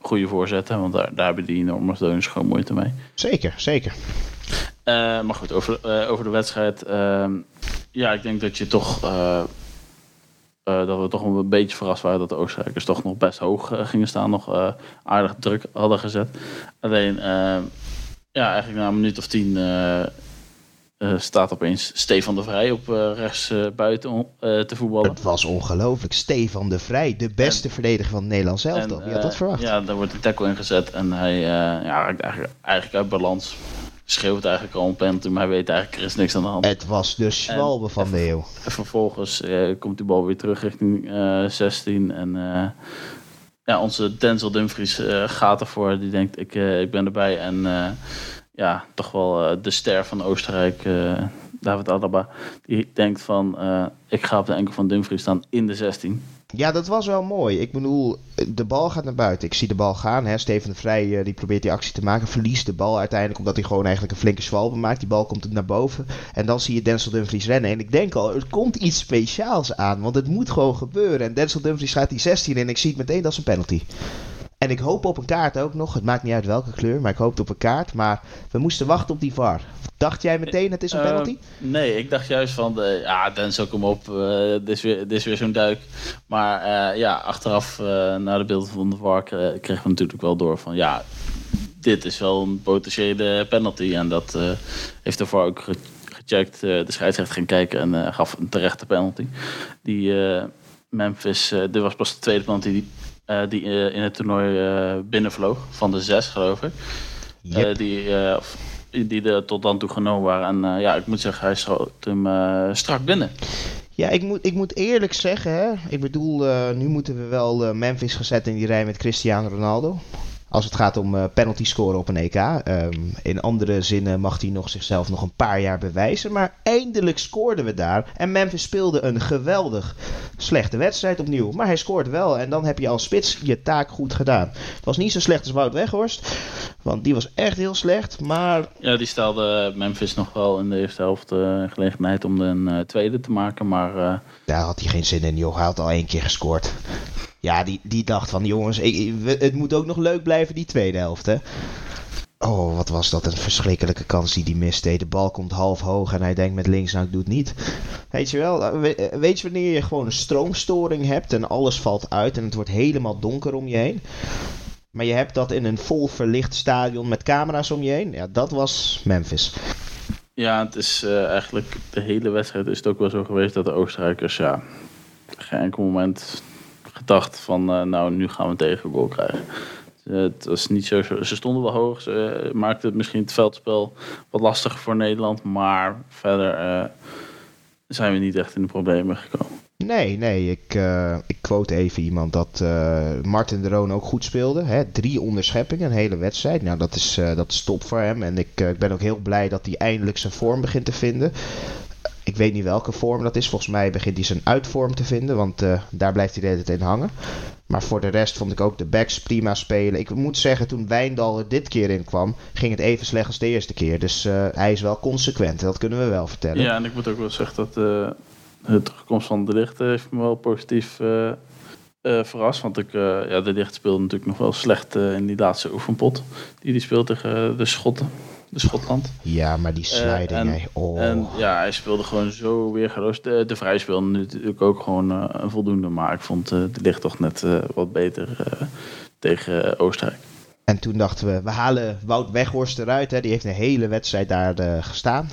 goede 0.00 0.28
voorzetten. 0.28 0.80
Want 0.80 0.92
daar, 0.92 1.14
daar 1.14 1.26
hebben 1.26 1.44
die 1.44 1.64
Noord-Macedoniërs 1.64 2.26
gewoon 2.26 2.48
moeite 2.48 2.74
mee. 2.74 2.92
Zeker, 3.14 3.54
zeker. 3.56 3.94
Maar 4.84 5.34
goed, 5.34 5.52
over, 5.52 6.08
over 6.08 6.24
de 6.24 6.30
wedstrijd. 6.30 6.82
ehm, 6.82 7.32
ja, 7.90 8.12
ik 8.12 8.22
denk 8.22 8.40
dat 8.40 8.58
je 8.58 8.66
toch. 8.66 9.00
Eh, 10.66 10.86
dat 10.86 11.00
we 11.00 11.08
toch 11.08 11.22
een 11.22 11.48
beetje 11.48 11.76
verrast 11.76 12.02
waren 12.02 12.18
dat 12.18 12.28
de 12.28 12.34
Oostenrijkers 12.34 12.84
toch 12.84 13.02
nog 13.02 13.16
best 13.16 13.38
hoog 13.38 13.72
eh, 13.72 13.86
gingen 13.86 14.08
staan. 14.08 14.30
Nog 14.30 14.54
eh, 14.54 14.72
aardig 15.02 15.34
druk 15.38 15.64
hadden 15.72 15.98
gezet. 15.98 16.28
Alleen, 16.80 17.18
eh, 17.18 17.58
ja, 18.32 18.50
eigenlijk 18.52 18.78
na 18.78 18.88
een 18.88 18.94
minuut 18.94 19.18
of 19.18 19.26
tien 19.26 19.58
staat 21.16 21.52
opeens 21.52 21.90
Stefan 21.94 22.34
de 22.34 22.42
Vrij 22.42 22.70
op 22.70 22.88
rechts 23.16 23.52
buiten 23.76 24.26
te 24.40 24.76
voetballen. 24.76 25.10
Het 25.10 25.22
was 25.22 25.44
ongelooflijk. 25.44 26.12
Stefan 26.12 26.68
de 26.68 26.78
Vrij, 26.78 27.16
de 27.16 27.30
beste 27.34 27.70
verdediger 27.70 28.10
van 28.10 28.20
het 28.20 28.28
Nederlands 28.28 28.64
elftal. 28.64 29.02
Wie 29.02 29.12
had 29.12 29.22
dat 29.22 29.36
verwacht? 29.36 29.60
Ja, 29.60 29.80
daar 29.80 29.96
wordt 29.96 30.12
een 30.12 30.20
tackle 30.20 30.48
ingezet 30.48 30.90
en 30.90 31.12
hij 31.12 31.38
ja, 31.40 31.82
raakt 31.82 32.20
eigenlijk, 32.20 32.52
eigenlijk 32.60 32.96
uit 32.96 33.08
balans. 33.08 33.56
Schreeuwt 34.08 34.44
eigenlijk 34.44 34.76
al 34.76 34.88
een 34.88 34.96
penalty, 34.96 35.28
maar 35.28 35.42
hij 35.42 35.50
weet 35.50 35.68
eigenlijk 35.68 35.98
er 36.00 36.06
is 36.06 36.14
niks 36.14 36.36
aan 36.36 36.42
de 36.42 36.48
hand. 36.48 36.64
Het 36.64 36.86
was 36.86 37.14
de 37.16 37.30
zwalbe 37.30 37.88
van 37.88 38.10
de 38.10 38.28
eeuw. 38.28 38.44
En 38.64 38.70
vervolgens 38.70 39.40
eh, 39.40 39.74
komt 39.78 39.96
die 39.96 40.06
bal 40.06 40.24
weer 40.26 40.36
terug 40.36 40.62
richting 40.62 41.10
eh 41.10 41.44
16. 41.48 42.10
En 42.10 42.36
eh, 42.36 42.84
ja, 43.64 43.80
onze 43.80 44.16
Denzel 44.16 44.50
Dumfries 44.50 44.98
eh, 44.98 45.22
gaat 45.26 45.60
ervoor. 45.60 45.98
Die 45.98 46.10
denkt, 46.10 46.38
ik, 46.38 46.54
eh, 46.54 46.80
ik 46.80 46.90
ben 46.90 47.04
erbij. 47.04 47.38
En 47.38 47.66
eh, 47.66 47.88
ja, 48.54 48.84
toch 48.94 49.10
wel 49.12 49.48
eh, 49.50 49.56
de 49.62 49.70
ster 49.70 50.04
van 50.04 50.22
Oostenrijk, 50.22 50.84
eh, 50.84 51.22
David 51.60 51.90
Alaba. 51.90 52.28
Die 52.66 52.90
denkt 52.94 53.22
van, 53.22 53.58
eh, 53.58 53.86
ik 54.08 54.26
ga 54.26 54.38
op 54.38 54.46
de 54.46 54.52
enkel 54.54 54.74
van 54.74 54.88
Dumfries 54.88 55.20
staan 55.20 55.42
in 55.50 55.66
de 55.66 55.74
16. 55.74 56.22
Ja, 56.56 56.72
dat 56.72 56.86
was 56.86 57.06
wel 57.06 57.22
mooi. 57.22 57.60
Ik 57.60 57.72
bedoel, 57.72 58.16
de 58.48 58.64
bal 58.64 58.90
gaat 58.90 59.04
naar 59.04 59.14
buiten. 59.14 59.48
Ik 59.48 59.54
zie 59.54 59.68
de 59.68 59.74
bal 59.74 59.94
gaan. 59.94 60.26
Hè. 60.26 60.38
Steven 60.38 60.70
de 60.70 60.76
Vrij 60.76 61.18
eh, 61.18 61.24
die 61.24 61.34
probeert 61.34 61.62
die 61.62 61.72
actie 61.72 61.92
te 61.92 62.04
maken. 62.04 62.28
Verliest 62.28 62.66
de 62.66 62.72
bal 62.72 62.98
uiteindelijk 62.98 63.38
omdat 63.38 63.54
hij 63.56 63.64
gewoon 63.64 63.84
eigenlijk 63.84 64.12
een 64.12 64.20
flinke 64.20 64.42
zwalbe 64.42 64.76
maakt. 64.76 64.98
Die 64.98 65.08
bal 65.08 65.26
komt 65.26 65.52
naar 65.52 65.64
boven. 65.64 66.06
En 66.34 66.46
dan 66.46 66.60
zie 66.60 66.74
je 66.74 66.82
Denzel 66.82 67.10
Dumfries 67.10 67.46
rennen. 67.46 67.70
En 67.70 67.80
ik 67.80 67.92
denk 67.92 68.14
al, 68.14 68.34
er 68.34 68.46
komt 68.50 68.76
iets 68.76 68.98
speciaals 68.98 69.76
aan. 69.76 70.00
Want 70.00 70.14
het 70.14 70.28
moet 70.28 70.50
gewoon 70.50 70.76
gebeuren. 70.76 71.26
En 71.26 71.34
Denzel 71.34 71.60
Dumfries 71.60 71.92
gaat 71.92 72.10
die 72.10 72.20
16 72.20 72.54
in. 72.54 72.60
En 72.60 72.68
ik 72.68 72.78
zie 72.78 72.90
het 72.90 72.98
meteen, 72.98 73.22
dat 73.22 73.32
is 73.32 73.38
een 73.38 73.44
penalty. 73.44 73.80
En 74.58 74.70
ik 74.70 74.78
hoop 74.78 75.04
op 75.04 75.18
een 75.18 75.24
kaart 75.24 75.58
ook 75.58 75.74
nog. 75.74 75.94
Het 75.94 76.04
maakt 76.04 76.22
niet 76.22 76.32
uit 76.32 76.46
welke 76.46 76.70
kleur, 76.72 77.00
maar 77.00 77.10
ik 77.10 77.16
hoopte 77.16 77.42
op 77.42 77.48
een 77.48 77.58
kaart. 77.58 77.92
Maar 77.94 78.20
we 78.50 78.58
moesten 78.58 78.86
wachten 78.86 79.14
op 79.14 79.20
die 79.20 79.32
VAR. 79.34 79.60
Dacht 79.96 80.22
jij 80.22 80.38
meteen, 80.38 80.70
het 80.70 80.82
is 80.82 80.92
een 80.92 80.98
Eh, 81.00 81.04
penalty? 81.06 81.38
nee, 81.58 81.96
ik 81.96 82.10
dacht 82.10 82.26
juist 82.26 82.54
van, 82.54 82.74
de, 82.74 83.00
ja, 83.02 83.30
Denzel, 83.30 83.66
kom 83.66 83.84
op. 83.84 84.08
eh, 84.08 84.50
dit, 84.50 84.68
is 84.68 84.82
weer, 84.82 84.96
dit 84.98 85.12
is 85.12 85.24
weer 85.24 85.36
zo'n 85.36 85.52
duik. 85.52 85.78
Maar 86.26 86.60
eh, 86.92 86.98
ja, 86.98 87.14
achteraf, 87.14 87.78
na 88.18 88.38
de 88.38 88.44
beelden 88.44 88.68
van 88.68 88.90
de 88.90 88.96
VAR, 88.96 89.22
kre- 89.22 89.58
kregen 89.60 89.82
we 89.82 89.88
natuurlijk 89.88 90.20
wel 90.22 90.36
door 90.36 90.58
van, 90.58 90.76
ja, 90.76 91.02
dit 91.80 92.04
is 92.04 92.18
wel 92.18 92.42
een 92.42 92.62
potentiële 92.62 93.46
penalty. 93.48 93.94
En 93.94 94.08
dat 94.08 94.38
heeft 95.02 95.18
de 95.18 95.26
VAR 95.26 95.44
ook 95.44 95.60
ge- 95.60 95.74
gecheckt. 96.04 96.60
De 96.60 96.84
scheidsrechter 96.86 97.34
ging 97.34 97.46
kijken 97.46 97.94
en 97.94 98.14
gaf 98.14 98.36
een 98.38 98.48
terechte 98.48 98.86
penalty. 98.86 99.26
Die 99.82 100.12
Memphis, 100.88 101.48
dit 101.48 101.82
was 101.82 101.94
pas 101.94 102.14
de 102.14 102.20
tweede 102.20 102.44
penalty 102.44 102.70
die, 102.72 102.88
die 103.48 103.64
eh, 103.64 103.94
in 103.94 104.02
het 104.02 104.14
toernooi 104.14 104.58
eh, 104.58 104.94
binnenvloog. 105.04 105.58
Van 105.70 105.90
de 105.90 106.00
zes, 106.00 106.26
geloof 106.26 106.62
ik. 106.62 106.72
Yep. 107.40 107.64
Eh, 107.64 107.74
die, 107.74 108.16
eh, 108.16 108.36
die 108.90 109.22
er 109.22 109.44
tot 109.44 109.62
dan 109.62 109.78
toe 109.78 109.88
genomen 109.88 110.22
waren. 110.22 110.64
En 110.64 110.74
eh, 110.76 110.80
ja, 110.80 110.94
ik 110.94 111.06
moet 111.06 111.20
zeggen, 111.20 111.46
hij 111.46 111.54
schoot 111.54 111.92
hem 112.00 112.26
eh, 112.26 112.68
strak 112.72 113.04
binnen. 113.04 113.30
Ja, 113.90 114.08
ik 114.08 114.22
moet, 114.22 114.46
ik 114.46 114.52
moet 114.52 114.76
eerlijk 114.76 115.12
zeggen, 115.12 115.52
hè. 115.52 115.72
Ik 115.88 116.00
bedoel, 116.00 116.46
eh, 116.46 116.70
nu 116.70 116.86
moeten 116.88 117.16
we 117.16 117.24
wel 117.24 117.64
eh, 117.64 117.72
Memphis 117.72 118.14
gezet 118.14 118.46
in 118.46 118.54
die 118.54 118.66
rij 118.66 118.84
met 118.84 118.96
Cristiano 118.96 119.48
Ronaldo. 119.48 119.98
Als 120.56 120.64
het 120.64 120.74
gaat 120.74 120.96
om 120.96 121.14
eh, 121.14 121.24
penalty 121.34 121.64
scoren 121.64 121.98
op 121.98 122.08
een 122.08 122.16
EK. 122.16 122.34
Ehm, 122.34 122.90
in 123.22 123.40
andere 123.40 123.82
zinnen 123.82 124.20
mag 124.20 124.40
hij 124.40 124.50
nog 124.50 124.68
zichzelf 124.68 125.08
nog 125.08 125.22
een 125.22 125.34
paar 125.36 125.60
jaar 125.60 125.78
bewijzen. 125.78 126.32
Maar 126.32 126.54
eindelijk 126.62 127.18
scoorden 127.18 127.64
we 127.64 127.74
daar. 127.74 128.12
En 128.16 128.32
Memphis 128.32 128.62
speelde 128.62 129.02
een 129.02 129.20
geweldig 129.20 129.96
slechte 130.36 130.76
wedstrijd 130.76 131.20
opnieuw. 131.20 131.50
Maar 131.50 131.66
hij 131.66 131.76
scoort 131.76 132.08
wel. 132.08 132.38
En 132.38 132.50
dan 132.50 132.64
heb 132.64 132.78
je 132.78 132.88
als 132.88 133.02
spits 133.02 133.38
je 133.42 133.62
taak 133.62 133.88
goed 133.88 134.14
gedaan. 134.14 134.50
Het 134.54 134.84
was 134.84 134.96
niet 134.96 135.12
zo 135.12 135.20
slecht 135.20 135.42
als 135.42 135.50
Wout 135.50 135.72
Weghorst. 135.72 136.36
Want 136.82 137.04
die 137.04 137.14
was 137.14 137.34
echt 137.34 137.56
heel 137.56 137.74
slecht. 137.74 138.20
Maar 138.20 138.68
Ja, 138.78 138.96
die 138.96 139.06
stelde 139.06 139.72
Memphis 139.74 140.14
nog 140.14 140.32
wel 140.32 140.58
in 140.58 140.70
de 140.70 140.78
eerste 140.78 141.02
helft 141.02 141.30
een 141.30 141.70
gelegenheid 141.70 142.24
om 142.24 142.40
een 142.40 142.68
eh, 142.68 142.80
tweede 142.80 143.20
te 143.20 143.30
maken. 143.30 143.68
Maar 143.68 144.22
Daar 144.44 144.60
had 144.60 144.80
hij 144.80 144.88
geen 144.88 145.04
zin 145.04 145.22
in, 145.22 145.36
joh. 145.36 145.54
Hij 145.54 145.64
had 145.64 145.78
al 145.78 145.90
één 145.90 146.06
keer 146.06 146.22
gescoord. 146.22 146.72
Ja, 147.46 147.64
die, 147.64 147.80
die 147.82 148.04
dacht 148.04 148.30
van, 148.30 148.44
jongens, 148.44 148.78
ik, 148.78 149.12
het 149.26 149.54
moet 149.54 149.72
ook 149.74 149.86
nog 149.86 149.96
leuk 149.96 150.22
blijven, 150.22 150.54
die 150.54 150.64
tweede 150.64 150.98
helft, 150.98 151.26
hè. 151.26 151.36
Oh, 152.38 152.76
wat 152.76 152.88
was 152.88 153.10
dat 153.10 153.26
een 153.26 153.36
verschrikkelijke 153.36 154.04
kans 154.04 154.32
die 154.34 154.44
hij 154.44 154.54
miste. 154.54 154.96
De 154.96 155.06
bal 155.06 155.30
komt 155.30 155.52
half 155.52 155.80
hoog 155.80 156.12
en 156.12 156.22
hij 156.22 156.34
denkt 156.34 156.54
met 156.54 156.66
links, 156.66 156.92
nou, 156.92 157.04
ik 157.04 157.12
doe 157.12 157.20
het 157.20 157.30
niet. 157.30 157.54
Weet 158.10 158.30
je 158.30 158.38
wel, 158.38 158.78
we- 158.78 158.94
eh, 158.94 159.18
weet 159.18 159.40
je 159.40 159.50
wanneer 159.50 159.72
je 159.72 159.82
gewoon 159.82 160.06
een 160.06 160.12
stroomstoring 160.12 161.06
hebt 161.06 161.32
en 161.32 161.48
alles 161.48 161.80
valt 161.80 162.10
uit 162.10 162.36
en 162.36 162.44
het 162.44 162.54
wordt 162.54 162.70
helemaal 162.70 163.18
donker 163.18 163.54
om 163.54 163.66
je 163.68 163.76
heen? 163.76 164.00
Maar 164.90 165.04
je 165.04 165.12
hebt 165.12 165.34
dat 165.34 165.52
in 165.52 165.64
een 165.64 165.78
vol 165.78 166.06
verlicht 166.06 166.54
stadion 166.54 167.08
met 167.08 167.22
camera's 167.22 167.70
om 167.70 167.82
je 167.82 167.90
heen. 167.90 168.12
Ja, 168.12 168.26
dat 168.30 168.50
was 168.50 169.00
Memphis. 169.04 169.54
ja, 170.34 170.64
het 170.64 170.76
is 170.76 171.02
eh, 171.02 171.24
eigenlijk 171.26 171.76
de 171.90 172.00
hele 172.00 172.28
wedstrijd 172.30 172.66
is 172.66 172.76
het 172.76 172.86
ook 172.86 172.98
wel 172.98 173.10
zo 173.10 173.24
geweest 173.24 173.54
dat 173.54 173.64
de 173.64 173.72
Oostenrijkers 173.72 174.36
ja, 174.36 174.62
geen 175.36 175.60
enkel 175.60 175.82
moment 175.82 176.42
gedacht 177.06 177.38
van 177.38 177.70
eh, 177.70 177.82
nou, 177.82 178.12
nu 178.12 178.28
gaan 178.28 178.44
we 178.44 178.50
een 178.50 178.56
tegengoal 178.56 179.06
krijgen. 179.06 179.44
Eh, 180.04 180.16
het 180.16 180.44
was 180.44 180.68
niet 180.68 180.86
zo, 180.86 181.02
ze 181.02 181.36
stonden 181.36 181.62
wel 181.62 181.72
hoog, 181.72 182.00
ze 182.00 182.42
eh, 182.44 182.52
maakten 182.52 182.88
het 182.88 182.96
misschien 182.96 183.20
het 183.20 183.32
veldspel 183.32 183.92
wat 184.30 184.40
lastiger 184.40 184.78
voor 184.78 184.96
Nederland, 184.96 185.42
maar 185.42 185.96
verder 186.08 186.90
zijn 187.88 188.12
we 188.12 188.18
niet 188.18 188.36
echt 188.36 188.56
in 188.56 188.62
de 188.62 188.68
problemen 188.68 189.16
gekomen. 189.16 189.54
Nee, 189.76 190.18
nee, 190.18 190.50
ik, 190.50 190.78
ik 191.26 191.36
quote 191.40 191.74
even 191.74 192.02
iemand 192.02 192.32
dat 192.32 192.64
Martin 193.22 193.62
de 193.62 193.68
Roon 193.68 193.92
ook 193.92 194.04
goed 194.04 194.24
speelde. 194.24 194.62
Hè? 194.62 194.84
Drie 194.84 195.20
onderscheppingen, 195.20 195.86
een 195.90 195.96
hele 195.96 196.16
wedstrijd. 196.16 196.62
Nou, 196.62 196.78
dat 196.78 196.94
is, 196.94 197.14
dat 197.14 197.50
is 197.50 197.64
top 197.64 197.84
voor 197.84 198.00
hem. 198.00 198.22
En 198.22 198.38
ik, 198.38 198.60
ik 198.60 198.78
ben 198.78 198.92
ook 198.92 199.00
heel 199.00 199.16
blij 199.16 199.48
dat 199.48 199.66
hij 199.66 199.76
eindelijk 199.76 200.18
zijn 200.18 200.32
vorm 200.32 200.60
begint 200.60 200.84
te 200.84 200.92
vinden. 200.92 201.32
Ik 202.26 202.36
weet 202.36 202.52
niet 202.52 202.64
welke 202.64 202.92
vorm 202.92 203.22
dat 203.22 203.36
is. 203.36 203.48
Volgens 203.48 203.70
mij 203.70 203.90
begint 203.90 204.16
hij 204.16 204.24
zijn 204.24 204.40
uitvorm 204.44 204.94
te 204.94 205.04
vinden, 205.04 205.36
want 205.36 205.62
eh, 205.62 205.80
daar 205.90 206.12
blijft 206.12 206.32
hij 206.34 206.42
de 206.42 206.48
hele 206.48 206.62
tijd 206.62 206.80
in 206.80 206.86
hangen. 206.86 207.10
Maar 207.66 207.82
voor 207.82 208.00
de 208.00 208.08
rest 208.08 208.36
vond 208.36 208.52
ik 208.52 208.60
ook 208.60 208.78
de 208.78 208.84
backs 208.84 209.20
prima 209.20 209.54
spelen. 209.54 210.00
Ik 210.00 210.10
moet 210.10 210.38
zeggen, 210.38 210.68
toen 210.68 210.88
Wijndal 210.88 211.38
er 211.38 211.48
dit 211.48 211.68
keer 211.68 211.90
in 211.90 212.04
kwam, 212.04 212.34
ging 212.54 212.70
het 212.70 212.80
even 212.80 213.06
slecht 213.06 213.26
als 213.26 213.38
de 213.38 213.46
eerste 213.46 213.74
keer. 213.74 213.98
Dus 213.98 214.24
eh, 214.24 214.46
hij 214.52 214.72
is 214.72 214.80
wel 214.80 214.98
consequent, 214.98 215.60
dat 215.60 215.78
kunnen 215.78 215.98
we 215.98 216.04
wel 216.04 216.26
vertellen. 216.26 216.62
Ja, 216.62 216.76
en 216.76 216.84
ik 216.84 216.94
moet 216.94 217.08
ook 217.08 217.18
wel 217.18 217.30
zeggen 217.30 217.56
dat 217.56 217.68
eh 217.68 218.10
de 218.66 218.82
terugkomst 218.82 219.26
van 219.26 219.44
de 219.44 219.52
Licht 219.52 219.78
heeft 219.78 220.10
me 220.10 220.20
wel 220.20 220.34
positief 220.34 220.96
verrast. 222.02 222.60
Want 222.60 222.78
ik, 222.78 222.92
ja, 222.92 223.40
de 223.40 223.52
Licht 223.52 223.74
speelde 223.74 224.02
natuurlijk 224.02 224.30
nog 224.30 224.38
wel 224.38 224.52
slecht 224.52 224.94
in 224.94 225.26
die 225.26 225.36
laatste 225.36 225.72
oefenpot. 225.72 226.22
Die 226.60 226.72
die 226.72 226.80
speelt 226.80 227.06
tegen 227.06 227.56
de 227.56 227.64
Schotten, 227.64 228.10
de 228.60 228.66
Schotland. 228.66 229.12
Ja, 229.22 229.56
maar 229.56 229.74
die 229.74 229.84
sliding, 229.84 230.30
en- 230.30 230.48
hè. 230.48 230.62
Oh. 230.72 231.02
En 231.02 231.26
ja, 231.36 231.56
hij 231.56 231.72
speelde 231.72 232.02
gewoon 232.02 232.30
zo 232.30 232.72
weergeloos. 232.72 233.22
De, 233.22 233.44
de 233.46 233.56
Vrij 233.56 233.78
speelde 233.78 234.06
natuurlijk 234.18 234.62
ook 234.62 234.82
gewoon 234.82 235.10
eh, 235.12 235.24
een 235.42 235.50
voldoende. 235.50 235.88
Maar 235.88 236.12
ik 236.12 236.20
vond 236.20 236.50
eh, 236.52 236.58
de 236.72 236.80
Licht 236.80 237.00
toch 237.00 237.18
net 237.18 237.42
eh, 237.42 237.58
wat 237.74 237.92
beter 237.92 238.28
eh, 238.60 238.66
tegen 239.18 239.64
eh, 239.78 239.80
Oostenrijk. 239.84 240.20
En 240.64 240.78
toen 240.78 240.96
dachten 240.98 241.26
we, 241.26 241.42
we 241.42 241.50
halen 241.50 241.98
Wout 242.06 242.30
Weghorst 242.30 242.78
eruit. 242.78 243.10
Hè. 243.10 243.20
Die 243.20 243.30
heeft 243.30 243.44
een 243.44 243.50
hele 243.52 243.88
wedstrijd 243.88 244.28
daar 244.28 244.54
eh, 244.58 244.82
gestaan. 244.82 245.30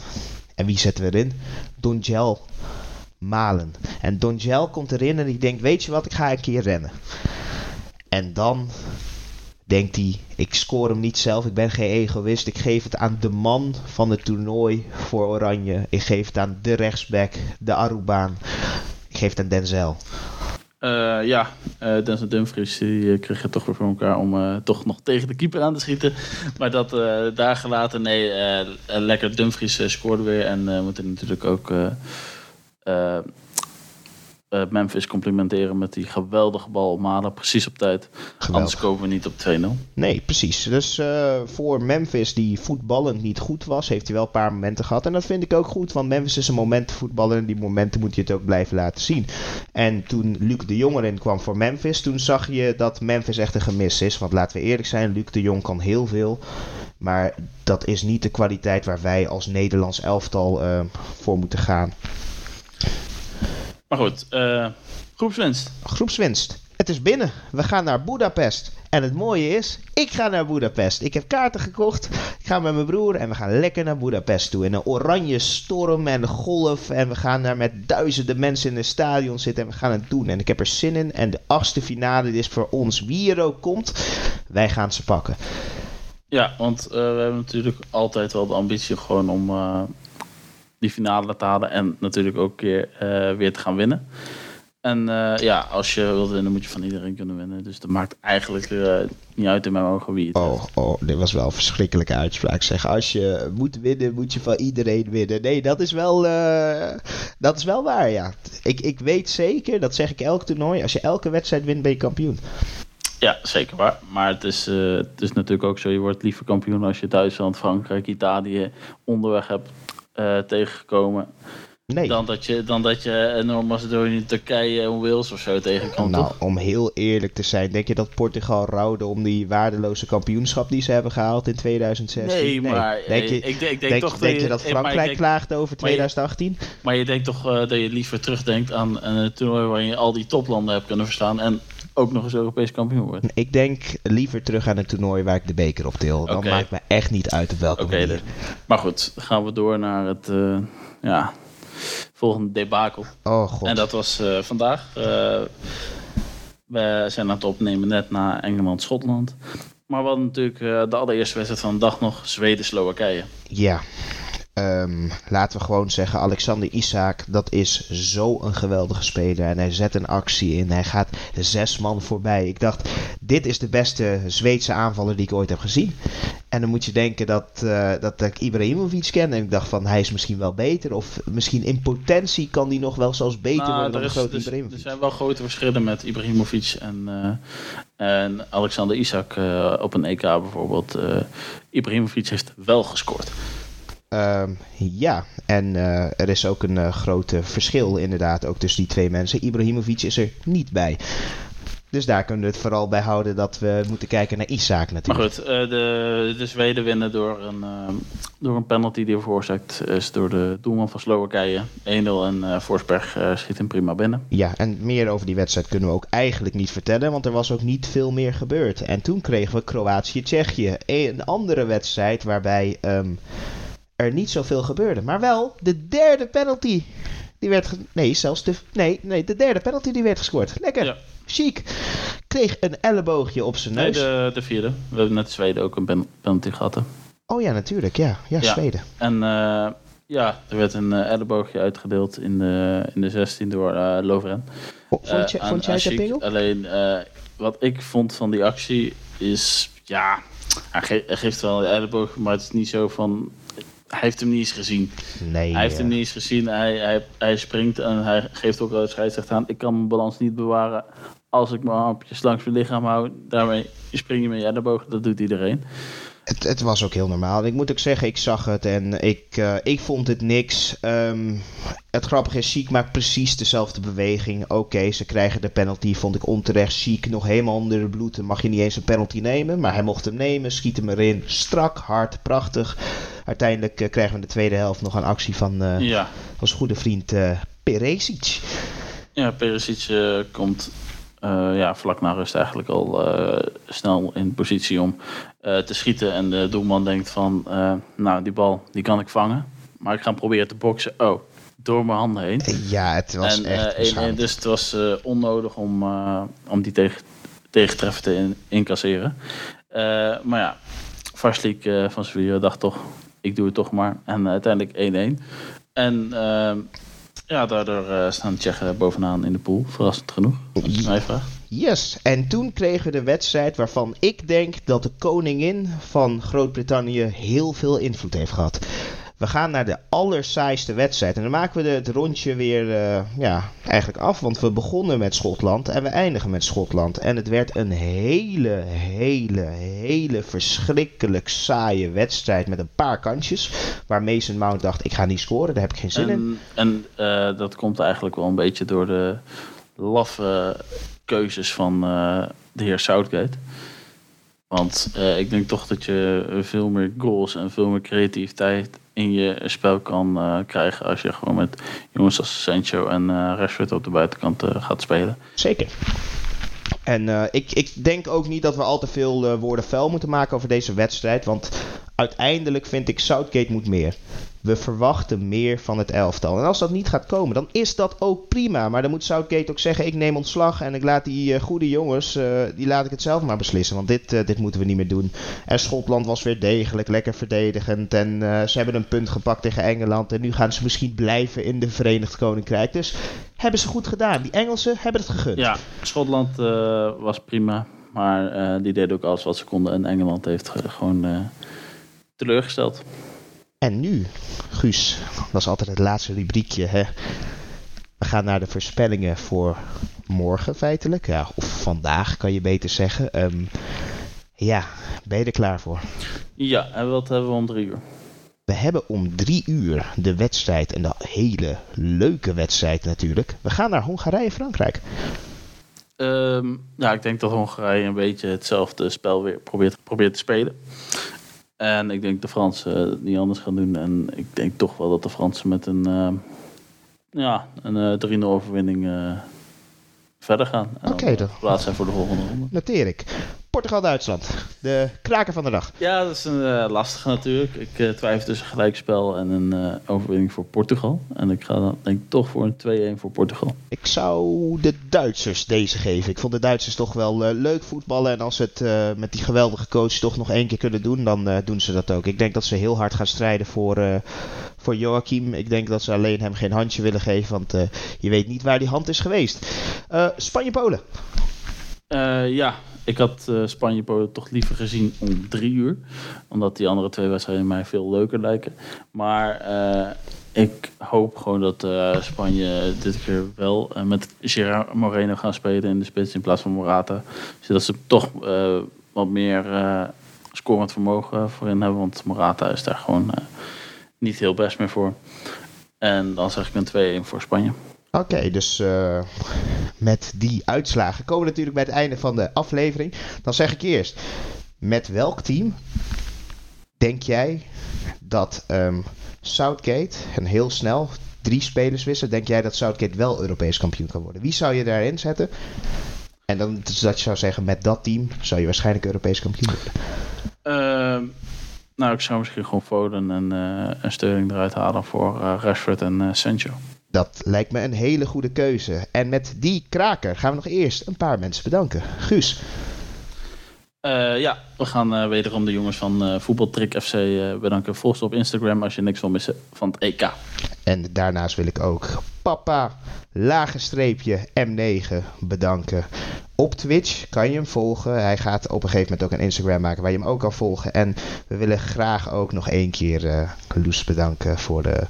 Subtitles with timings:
[0.55, 1.31] En wie zetten we erin?
[1.75, 2.39] Donjel
[3.17, 3.74] Malen.
[4.01, 6.91] En Donjel komt erin en die denkt, weet je wat, ik ga een keer rennen.
[8.09, 8.69] En dan
[9.74, 12.47] denkt hij, ik scoor hem niet zelf, ik ben geen egoïst.
[12.47, 15.86] Ik geef het aan de man van het toernooi voor Oranje.
[15.89, 18.38] Ik geef het aan de rechtsback, de Arubaan.
[19.07, 19.97] Ik geef het aan Denzel.
[20.80, 24.86] Eh, ja, eh Denzel Dumfries die, eh, kreeg het toch weer voor elkaar om toch
[24.86, 26.13] nog tegen de keeper aan te schieten.
[26.57, 26.89] Maar dat
[27.36, 28.32] daar gelaten, nee,
[28.88, 30.45] lekker Dumfries scoorde weer.
[30.45, 31.71] En we moeten natuurlijk ook
[34.70, 36.97] Memphis complimenteren met die geweldige bal.
[36.97, 38.10] Malen precies op tijd.
[38.51, 39.93] Anders komen we niet op 2-0.
[39.93, 40.64] Nee, precies.
[40.64, 44.86] Dus uh, voor Memphis, die voetballend niet goed was, heeft hij wel een paar momenten
[44.86, 45.06] gehad.
[45.06, 47.38] En dat vind ik ook goed, want Memphis is een momentenvoetballer.
[47.38, 49.26] En die momenten moet je het ook blijven laten zien.
[49.72, 53.56] En toen Luc de Jong erin kwam voor Memphis, toen zag je dat Memphis echt
[53.56, 54.18] een gemis is.
[54.18, 56.39] Want laten we eerlijk zijn, Luc de Jong kan heel veel.
[56.97, 60.80] Maar dat is niet de kwaliteit waar wij als Nederlands elftal uh,
[61.22, 61.93] voor moeten gaan.
[63.94, 64.68] Maar goed, uh,
[65.16, 65.72] groepswinst.
[65.84, 66.62] Groepswinst.
[66.76, 67.32] Het is binnen.
[67.52, 68.72] We gaan naar Budapest.
[68.89, 71.02] En het mooie is, ik ga naar Budapest.
[71.02, 72.06] Ik heb kaarten gekocht.
[72.39, 74.66] Ik ga met mijn broer en we gaan lekker naar Budapest toe.
[74.66, 76.89] In een oranje storm en golf.
[76.89, 79.64] En we gaan daar met duizenden mensen in het stadion zitten.
[79.64, 80.28] En we gaan het doen.
[80.28, 81.14] En ik heb er zin in.
[81.14, 83.02] En de achtste finale is voor ons.
[83.02, 83.94] Wie er ook komt,
[84.48, 85.36] wij gaan ze pakken.
[86.28, 89.82] Ja, want uh, we hebben natuurlijk altijd wel de ambitie gewoon om uh,
[90.84, 91.71] die finale te halen.
[91.71, 94.07] En natuurlijk ook keer, uh, weer te gaan winnen.
[94.81, 95.05] En
[95.38, 97.63] ja, als je wilt winnen, moet je van iedereen kunnen winnen.
[97.63, 98.69] Dus dat maakt eigenlijk
[99.36, 102.61] niet uit in mijn ogen wie het oh, oh, dit was wel een verschrikkelijke uitspraak.
[102.61, 105.41] Zeg, als je moet winnen, moet je van iedereen winnen.
[105.41, 106.21] Nee, dat is wel,
[107.38, 108.34] dat is wel waar, ja.
[108.63, 110.81] Ik, ik weet zeker, dat zeg ik elk toernooi.
[110.81, 112.39] Als je elke wedstrijd wint, ben je kampioen.
[113.19, 113.99] Ja, zeker waar.
[114.11, 117.57] Maar het is, het is natuurlijk ook zo, je wordt liever kampioen als je Duitsland,
[117.57, 118.71] Frankrijk, Italië
[119.03, 119.69] onderweg hebt
[120.16, 121.28] uh, tegengekomen.
[121.86, 122.07] Nee.
[122.07, 126.11] Dan dat je, dan dat je enorm Macedonië, Turkije en Wales of zo tegenkomt.
[126.11, 126.39] Nou, toch?
[126.39, 130.82] om heel eerlijk te zijn, denk je dat Portugal rouwde om die waardeloze kampioenschap die
[130.82, 132.43] ze hebben gehaald in 2016?
[132.43, 132.72] Nee, nee.
[132.72, 136.57] maar denk je, ik, denk, denk, toch denk je dat Frankrijk denk, klaagde over 2018?
[136.57, 139.88] Maar je, maar je denkt toch uh, dat je liever terugdenkt aan een toernooi waarin
[139.88, 141.39] je al die toplanden hebt kunnen verstaan.
[141.39, 141.61] En
[141.94, 143.26] ook nog eens Europees kampioen wordt.
[143.34, 146.26] Ik denk liever terug aan een toernooi waar ik de beker op deel.
[146.26, 146.52] Dan okay.
[146.52, 148.22] maakt me echt niet uit op welke okay, manier.
[148.66, 150.58] Maar goed, dan gaan we door naar het uh,
[151.02, 151.34] ja,
[152.14, 153.06] volgende debakel.
[153.24, 153.68] Oh god.
[153.68, 154.88] En dat was uh, vandaag.
[154.98, 155.04] Uh,
[156.66, 159.36] we zijn aan het opnemen net na Engeland-Schotland.
[159.88, 163.24] Maar we hadden natuurlijk de allereerste wedstrijd van de dag nog Zweden-Slowakije.
[163.44, 163.82] Ja.
[164.60, 169.45] Um, laten we gewoon zeggen, Alexander Isaac, dat is zo een geweldige speler.
[169.45, 170.72] En hij zet een actie in.
[170.72, 172.47] Hij gaat zes man voorbij.
[172.47, 172.89] Ik dacht,
[173.20, 175.95] dit is de beste Zweedse aanvaller die ik ooit heb gezien.
[176.49, 179.34] En dan moet je denken dat, uh, dat ik Ibrahimovic ken.
[179.34, 180.93] En ik dacht van, hij is misschien wel beter.
[180.93, 184.30] Of misschien in potentie kan hij nog wel zelfs beter nou, worden dan de grote
[184.30, 184.76] dus, Ibrahimovic.
[184.76, 190.06] Er zijn wel grote verschillen met Ibrahimovic en, uh, en Alexander Isaac uh, op een
[190.06, 190.97] EK bijvoorbeeld.
[191.70, 193.32] Ibrahimovic heeft wel gescoord.
[194.14, 194.43] Uh,
[194.78, 199.09] ja, en uh, er is ook een uh, groot verschil inderdaad ook tussen die twee
[199.09, 199.45] mensen.
[199.45, 200.97] Ibrahimovic is er niet bij.
[201.89, 205.20] Dus daar kunnen we het vooral bij houden dat we moeten kijken naar Isaac natuurlijk.
[205.20, 207.66] Maar goed, de, de Zweden winnen door een,
[208.39, 211.61] door een penalty die veroorzaakt is door de doelman van Slowakije.
[211.61, 214.24] 1-0 en Forsberg schiet hem prima binnen.
[214.28, 217.51] Ja, en meer over die wedstrijd kunnen we ook eigenlijk niet vertellen, want er was
[217.51, 218.82] ook niet veel meer gebeurd.
[218.82, 220.76] En toen kregen we Kroatië-Tsjechië.
[220.86, 222.78] Een andere wedstrijd waarbij...
[222.82, 223.20] Um,
[224.06, 225.01] er niet zoveel gebeurde.
[225.01, 226.84] Maar wel de derde penalty.
[227.39, 227.70] Die werd.
[227.91, 228.54] Nee, zelfs de.
[228.74, 230.54] Nee, nee, de derde penalty die werd gescoord.
[230.60, 230.86] Lekker.
[230.86, 230.95] Ja.
[231.26, 231.64] Chic.
[232.28, 233.95] Kreeg een elleboogje op zijn neus.
[233.95, 234.68] Nee, de, de vierde.
[234.89, 236.76] We hebben net Zweden ook een penalty gehad.
[236.76, 236.82] Hè?
[237.26, 237.97] Oh ja, natuurlijk.
[237.97, 238.54] Ja, ja, ja.
[238.54, 238.82] Zweden.
[238.97, 239.68] En uh,
[240.06, 244.45] ja, er werd een uh, elleboogje uitgedeeld in de, in de 16 door uh, Lovren.
[244.89, 246.22] Vond, je, vond jij het pingel?
[246.22, 246.68] Alleen,
[247.38, 249.70] wat ik vond van die actie is.
[249.84, 250.20] Ja,
[250.70, 253.32] hij, ge hij geeft wel een elleboog, maar het is niet zo van
[253.94, 254.91] hij heeft hem niet eens gezien.
[255.32, 255.54] Nee.
[255.54, 256.48] Hij heeft hem niet eens gezien.
[256.48, 259.44] Hij, hij, hij springt en hij geeft ook de scheidsrechter aan.
[259.48, 260.86] Ik kan mijn balans niet bewaren
[261.30, 263.10] als ik mijn armpjes langs mijn lichaam hou.
[263.28, 264.86] Daarmee spring je met je elleboog.
[264.86, 265.64] Dat doet iedereen.
[266.24, 267.46] Het, het, was ook heel normaal.
[267.46, 270.78] Ik moet ook zeggen, ik zag het en ik, uh, ik vond het niks.
[270.82, 271.41] Um,
[271.91, 274.44] het grappige is, Chic maakt precies dezelfde beweging.
[274.44, 276.76] Oké, okay, ze krijgen de penalty, vond ik onterecht.
[276.76, 278.16] Chic nog helemaal onder de bloed.
[278.16, 279.60] Dan mag je niet eens een penalty nemen.
[279.60, 281.24] Maar hij mocht hem nemen, schiet hem erin.
[281.26, 282.78] Strak, hard, prachtig.
[283.26, 286.07] Uiteindelijk uh, krijgen we in de tweede helft nog een actie van ja.
[286.39, 287.13] ons goede vriend
[287.63, 288.41] Peresic.
[289.11, 289.88] Ja, Peresic
[290.32, 290.71] komt
[291.24, 294.95] uh, ja, vlak na rust eigenlijk al uh, snel in positie om
[295.41, 296.13] uh, te schieten.
[296.13, 297.47] En de doelman denkt van,
[297.95, 299.45] nou die bal die kan ik vangen.
[299.78, 300.93] Maar ik ga hem proberen te boksen.
[300.97, 301.21] Oh,
[301.55, 302.41] door mijn handen heen.
[302.69, 305.84] Ja, het was en, echt en, Dus het was onnodig om,
[306.47, 307.01] om die tegen,
[307.49, 309.17] tegentreffer te in, incasseren.
[310.24, 310.57] maar ja,
[311.13, 312.78] Varslik van Sevilla dacht toch,
[313.24, 313.97] ik doe het toch maar.
[314.05, 315.24] En uiteindelijk 1-1.
[315.74, 316.11] En
[317.26, 319.65] ja, daardoor uh, staan de Tsjechen bovenaan in de pool.
[319.67, 321.28] Verrassend genoeg, als je mij vraagt.
[321.47, 327.01] Yes, en toen kregen we de wedstrijd waarvan ik denk dat de koningin van Groot-Brittannië
[327.01, 328.59] heel veel invloed heeft gehad.
[329.18, 331.16] We gaan naar de allersaaiste wedstrijd.
[331.16, 334.20] En dan maken we het rondje weer uh, ja, eigenlijk af.
[334.20, 336.97] Want we begonnen met Schotland en we eindigen met Schotland.
[336.97, 343.51] En het werd een hele, hele, hele verschrikkelijk saaie wedstrijd met een paar kansjes.
[343.88, 346.39] Waar Mason Mount dacht, ik ga niet scoren, daar heb ik geen zin in.
[346.53, 349.18] En uh, dat komt eigenlijk wel een beetje door de
[349.76, 350.59] laffe
[351.05, 353.38] keuzes van uh, de heer Southgate.
[354.47, 359.41] Want ik denk toch dat je veel meer goals en veel meer creativiteit in je
[359.46, 363.84] spel kan uh, krijgen als je gewoon met jongens als Sancho en uh, Rashford op
[363.84, 365.18] de buitenkant gaat spelen.
[365.34, 365.68] Zeker.
[366.84, 370.36] En ik, ik denk ook niet dat we al te veel woorden vuil moeten maken
[370.36, 371.26] over deze wedstrijd.
[371.26, 371.50] Want
[371.96, 373.96] uiteindelijk vind ik Southgate moet meer.
[374.44, 376.38] We verwachten meer van het elftal.
[376.38, 378.70] En als dat niet gaat komen, dan is dat ook prima.
[378.70, 381.70] Maar dan moet Southgate ook zeggen: ik neem ontslag en ik laat die uh, goede
[381.70, 383.76] jongens, uh, die laat ik het zelf maar beslissen.
[383.76, 385.12] Want dit, uh, dit moeten we niet meer doen.
[385.46, 387.94] En Schotland was weer degelijk, lekker verdedigend.
[387.94, 388.20] En
[388.50, 390.12] ze hebben een punt gepakt tegen Engeland.
[390.12, 392.74] En nu gaan ze misschien blijven in de Verenigd Koninkrijk.
[392.74, 392.96] Dus
[393.36, 394.22] hebben ze goed gedaan.
[394.22, 395.38] Die Engelsen hebben het gegund.
[395.38, 396.36] Ja, Schotland
[397.00, 397.66] was prima.
[397.94, 399.74] Maar die deden ook alles wat ze konden.
[399.74, 401.30] En Engeland heeft gewoon
[402.16, 402.84] teleurgesteld.
[403.64, 404.05] En nu,
[404.49, 404.97] Guus,
[405.32, 406.66] dat is altijd het laatste rubriekje.
[406.66, 406.84] Hè?
[407.97, 409.57] We gaan naar de voorspellingen voor
[410.07, 411.07] morgen feitelijk.
[411.07, 413.24] Ja, of vandaag kan je beter zeggen.
[413.24, 413.47] Um,
[414.36, 414.64] ja,
[415.07, 415.80] ben je er klaar voor?
[416.34, 417.80] Ja, en wat hebben we om drie uur?
[418.45, 420.74] We hebben om drie uur de wedstrijd.
[420.74, 423.36] En de hele leuke wedstrijd natuurlijk.
[423.41, 424.82] We gaan naar Hongarije-Frankrijk.
[425.95, 430.55] Um, ja, ik denk dat Hongarije een beetje hetzelfde spel weer probeert, probeert te spelen.
[431.64, 433.76] En ik denk de Fransen het niet anders gaan doen.
[433.76, 436.09] En ik denk toch wel dat de Fransen met een, uh,
[437.09, 439.09] ja, een uh, 3-0 overwinning
[440.20, 440.70] verder gaan.
[440.84, 442.47] Oké, okay, dan plaats zijn voor de volgende ronde.
[442.51, 443.05] Noteer ik.
[443.64, 444.30] Portugal-Duitsland.
[444.59, 445.72] De kraker van de dag.
[445.78, 447.55] Ja, dat is een uh, lastige natuurlijk.
[447.55, 451.01] Ik uh, twijfel tussen gelijkspel en een uh, overwinning voor Portugal.
[451.14, 453.55] En ik ga dan denk ik toch voor een 2-1 voor Portugal.
[453.68, 456.09] Ik zou de Duitsers deze geven.
[456.09, 458.11] Ik vond de Duitsers toch wel leuk voetballen.
[458.11, 461.41] En als ze het met die geweldige coach toch nog één keer kunnen doen, dan
[461.45, 462.05] doen ze dat ook.
[462.05, 464.01] Ik denk dat ze heel hard gaan strijden voor,
[464.57, 465.34] voor Joachim.
[465.34, 468.59] Ik denk dat ze alleen hem geen handje willen geven, want je weet niet waar
[468.59, 469.45] die hand is geweest.
[470.18, 470.80] Spanje-Polen.
[472.28, 475.77] ja, ik had uh, Spanje-Polen toch liever gezien om drie uur.
[476.27, 478.53] Omdat die andere twee wedstrijden mij veel leuker lijken.
[478.91, 479.89] Maar uh,
[480.31, 485.79] ik hoop gewoon dat uh, Spanje dit keer wel met Gerard Moreno gaan spelen in
[485.79, 487.03] de spits in plaats van Morata.
[487.39, 488.09] Zodat ze toch
[488.91, 489.45] wat meer
[490.31, 491.79] scorend vermogen voorin hebben.
[491.79, 493.11] Want Morata is daar gewoon
[493.97, 494.93] niet heel best meer voor.
[495.77, 497.51] En dan zeg ik een 2-1 voor Spanje.
[497.98, 499.02] Oké, dus uh,
[499.78, 502.94] met die uitslagen komen we natuurlijk bij het einde van de aflevering.
[503.22, 504.02] Dan zeg ik eerst,
[504.58, 505.56] met welk team
[506.78, 507.46] denk jij
[508.00, 508.84] dat um,
[509.22, 510.89] Southgate, en heel snel,
[511.22, 514.22] drie spelers wisselen, denk jij dat Southgate wel Europees kampioen kan worden?
[514.22, 515.30] Wie zou je daarin zetten?
[516.26, 519.56] En dan dus dat je zou zeggen, met dat team zou je waarschijnlijk Europees kampioen
[519.56, 519.74] worden.
[520.44, 521.10] Uh,
[521.76, 525.82] nou, ik zou misschien gewoon Foden en, uh, en Sterling eruit halen voor uh, Rashford
[525.82, 526.52] en Sancho.
[526.94, 528.88] Dat lijkt me een hele goede keuze.
[528.91, 531.82] En met die kraker gaan we nog eerst een paar mensen bedanken.
[531.98, 532.41] Guus.
[533.82, 536.91] Uh, ja, we gaan uh, wederom de jongens van uh, Voetbaltrick FC
[537.41, 537.76] bedanken.
[537.76, 540.10] Volg ze op Instagram als je niks wil missen van het EK.
[540.64, 542.78] En daarnaast wil ik ook papa,
[543.12, 545.86] lage streepje M9 bedanken.
[546.36, 548.02] Op Twitch kan je hem volgen.
[548.02, 550.34] Hij gaat op een gegeven moment ook een Instagram maken waar je hem ook kan
[550.34, 550.74] volgen.
[550.74, 550.96] En
[551.28, 554.88] we willen graag ook nog één keer Loes bedanken voor de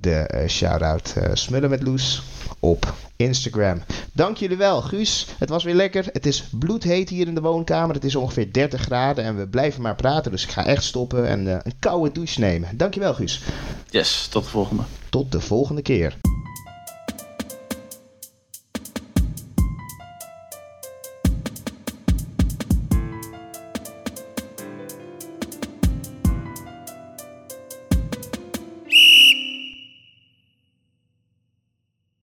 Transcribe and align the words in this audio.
de 0.00 0.30
uh, 0.34 0.48
shout-out 0.48 1.14
uh, 1.18 1.24
Smullen 1.32 1.70
met 1.70 1.82
Loes 1.82 2.22
op 2.58 2.94
Instagram. 3.16 3.82
Dank 4.12 4.36
jullie 4.36 4.56
wel, 4.56 4.82
Guus. 4.82 5.26
Het 5.38 5.48
was 5.48 5.64
weer 5.64 5.74
lekker. 5.74 6.06
Het 6.12 6.26
is 6.26 6.48
bloedheet 6.58 7.08
hier 7.08 7.26
in 7.26 7.34
de 7.34 7.40
woonkamer. 7.40 7.94
Het 7.94 8.04
is 8.04 8.16
ongeveer 8.16 8.52
30 8.52 8.80
graden 8.80 9.24
en 9.24 9.36
we 9.36 9.46
blijven 9.48 9.82
maar 9.82 9.94
praten. 9.94 10.30
Dus 10.30 10.42
ik 10.42 10.50
ga 10.50 10.66
echt 10.66 10.84
stoppen 10.84 11.26
en 11.26 11.46
uh, 11.46 11.56
een 11.62 11.78
koude 11.78 12.12
douche 12.12 12.40
nemen. 12.40 12.76
Dankjewel, 12.76 13.14
Guus. 13.14 13.42
Yes, 13.90 14.26
tot 14.26 14.44
de 14.44 14.50
volgende. 14.50 14.82
Tot 15.10 15.32
de 15.32 15.40
volgende 15.40 15.82
keer. 15.82 16.16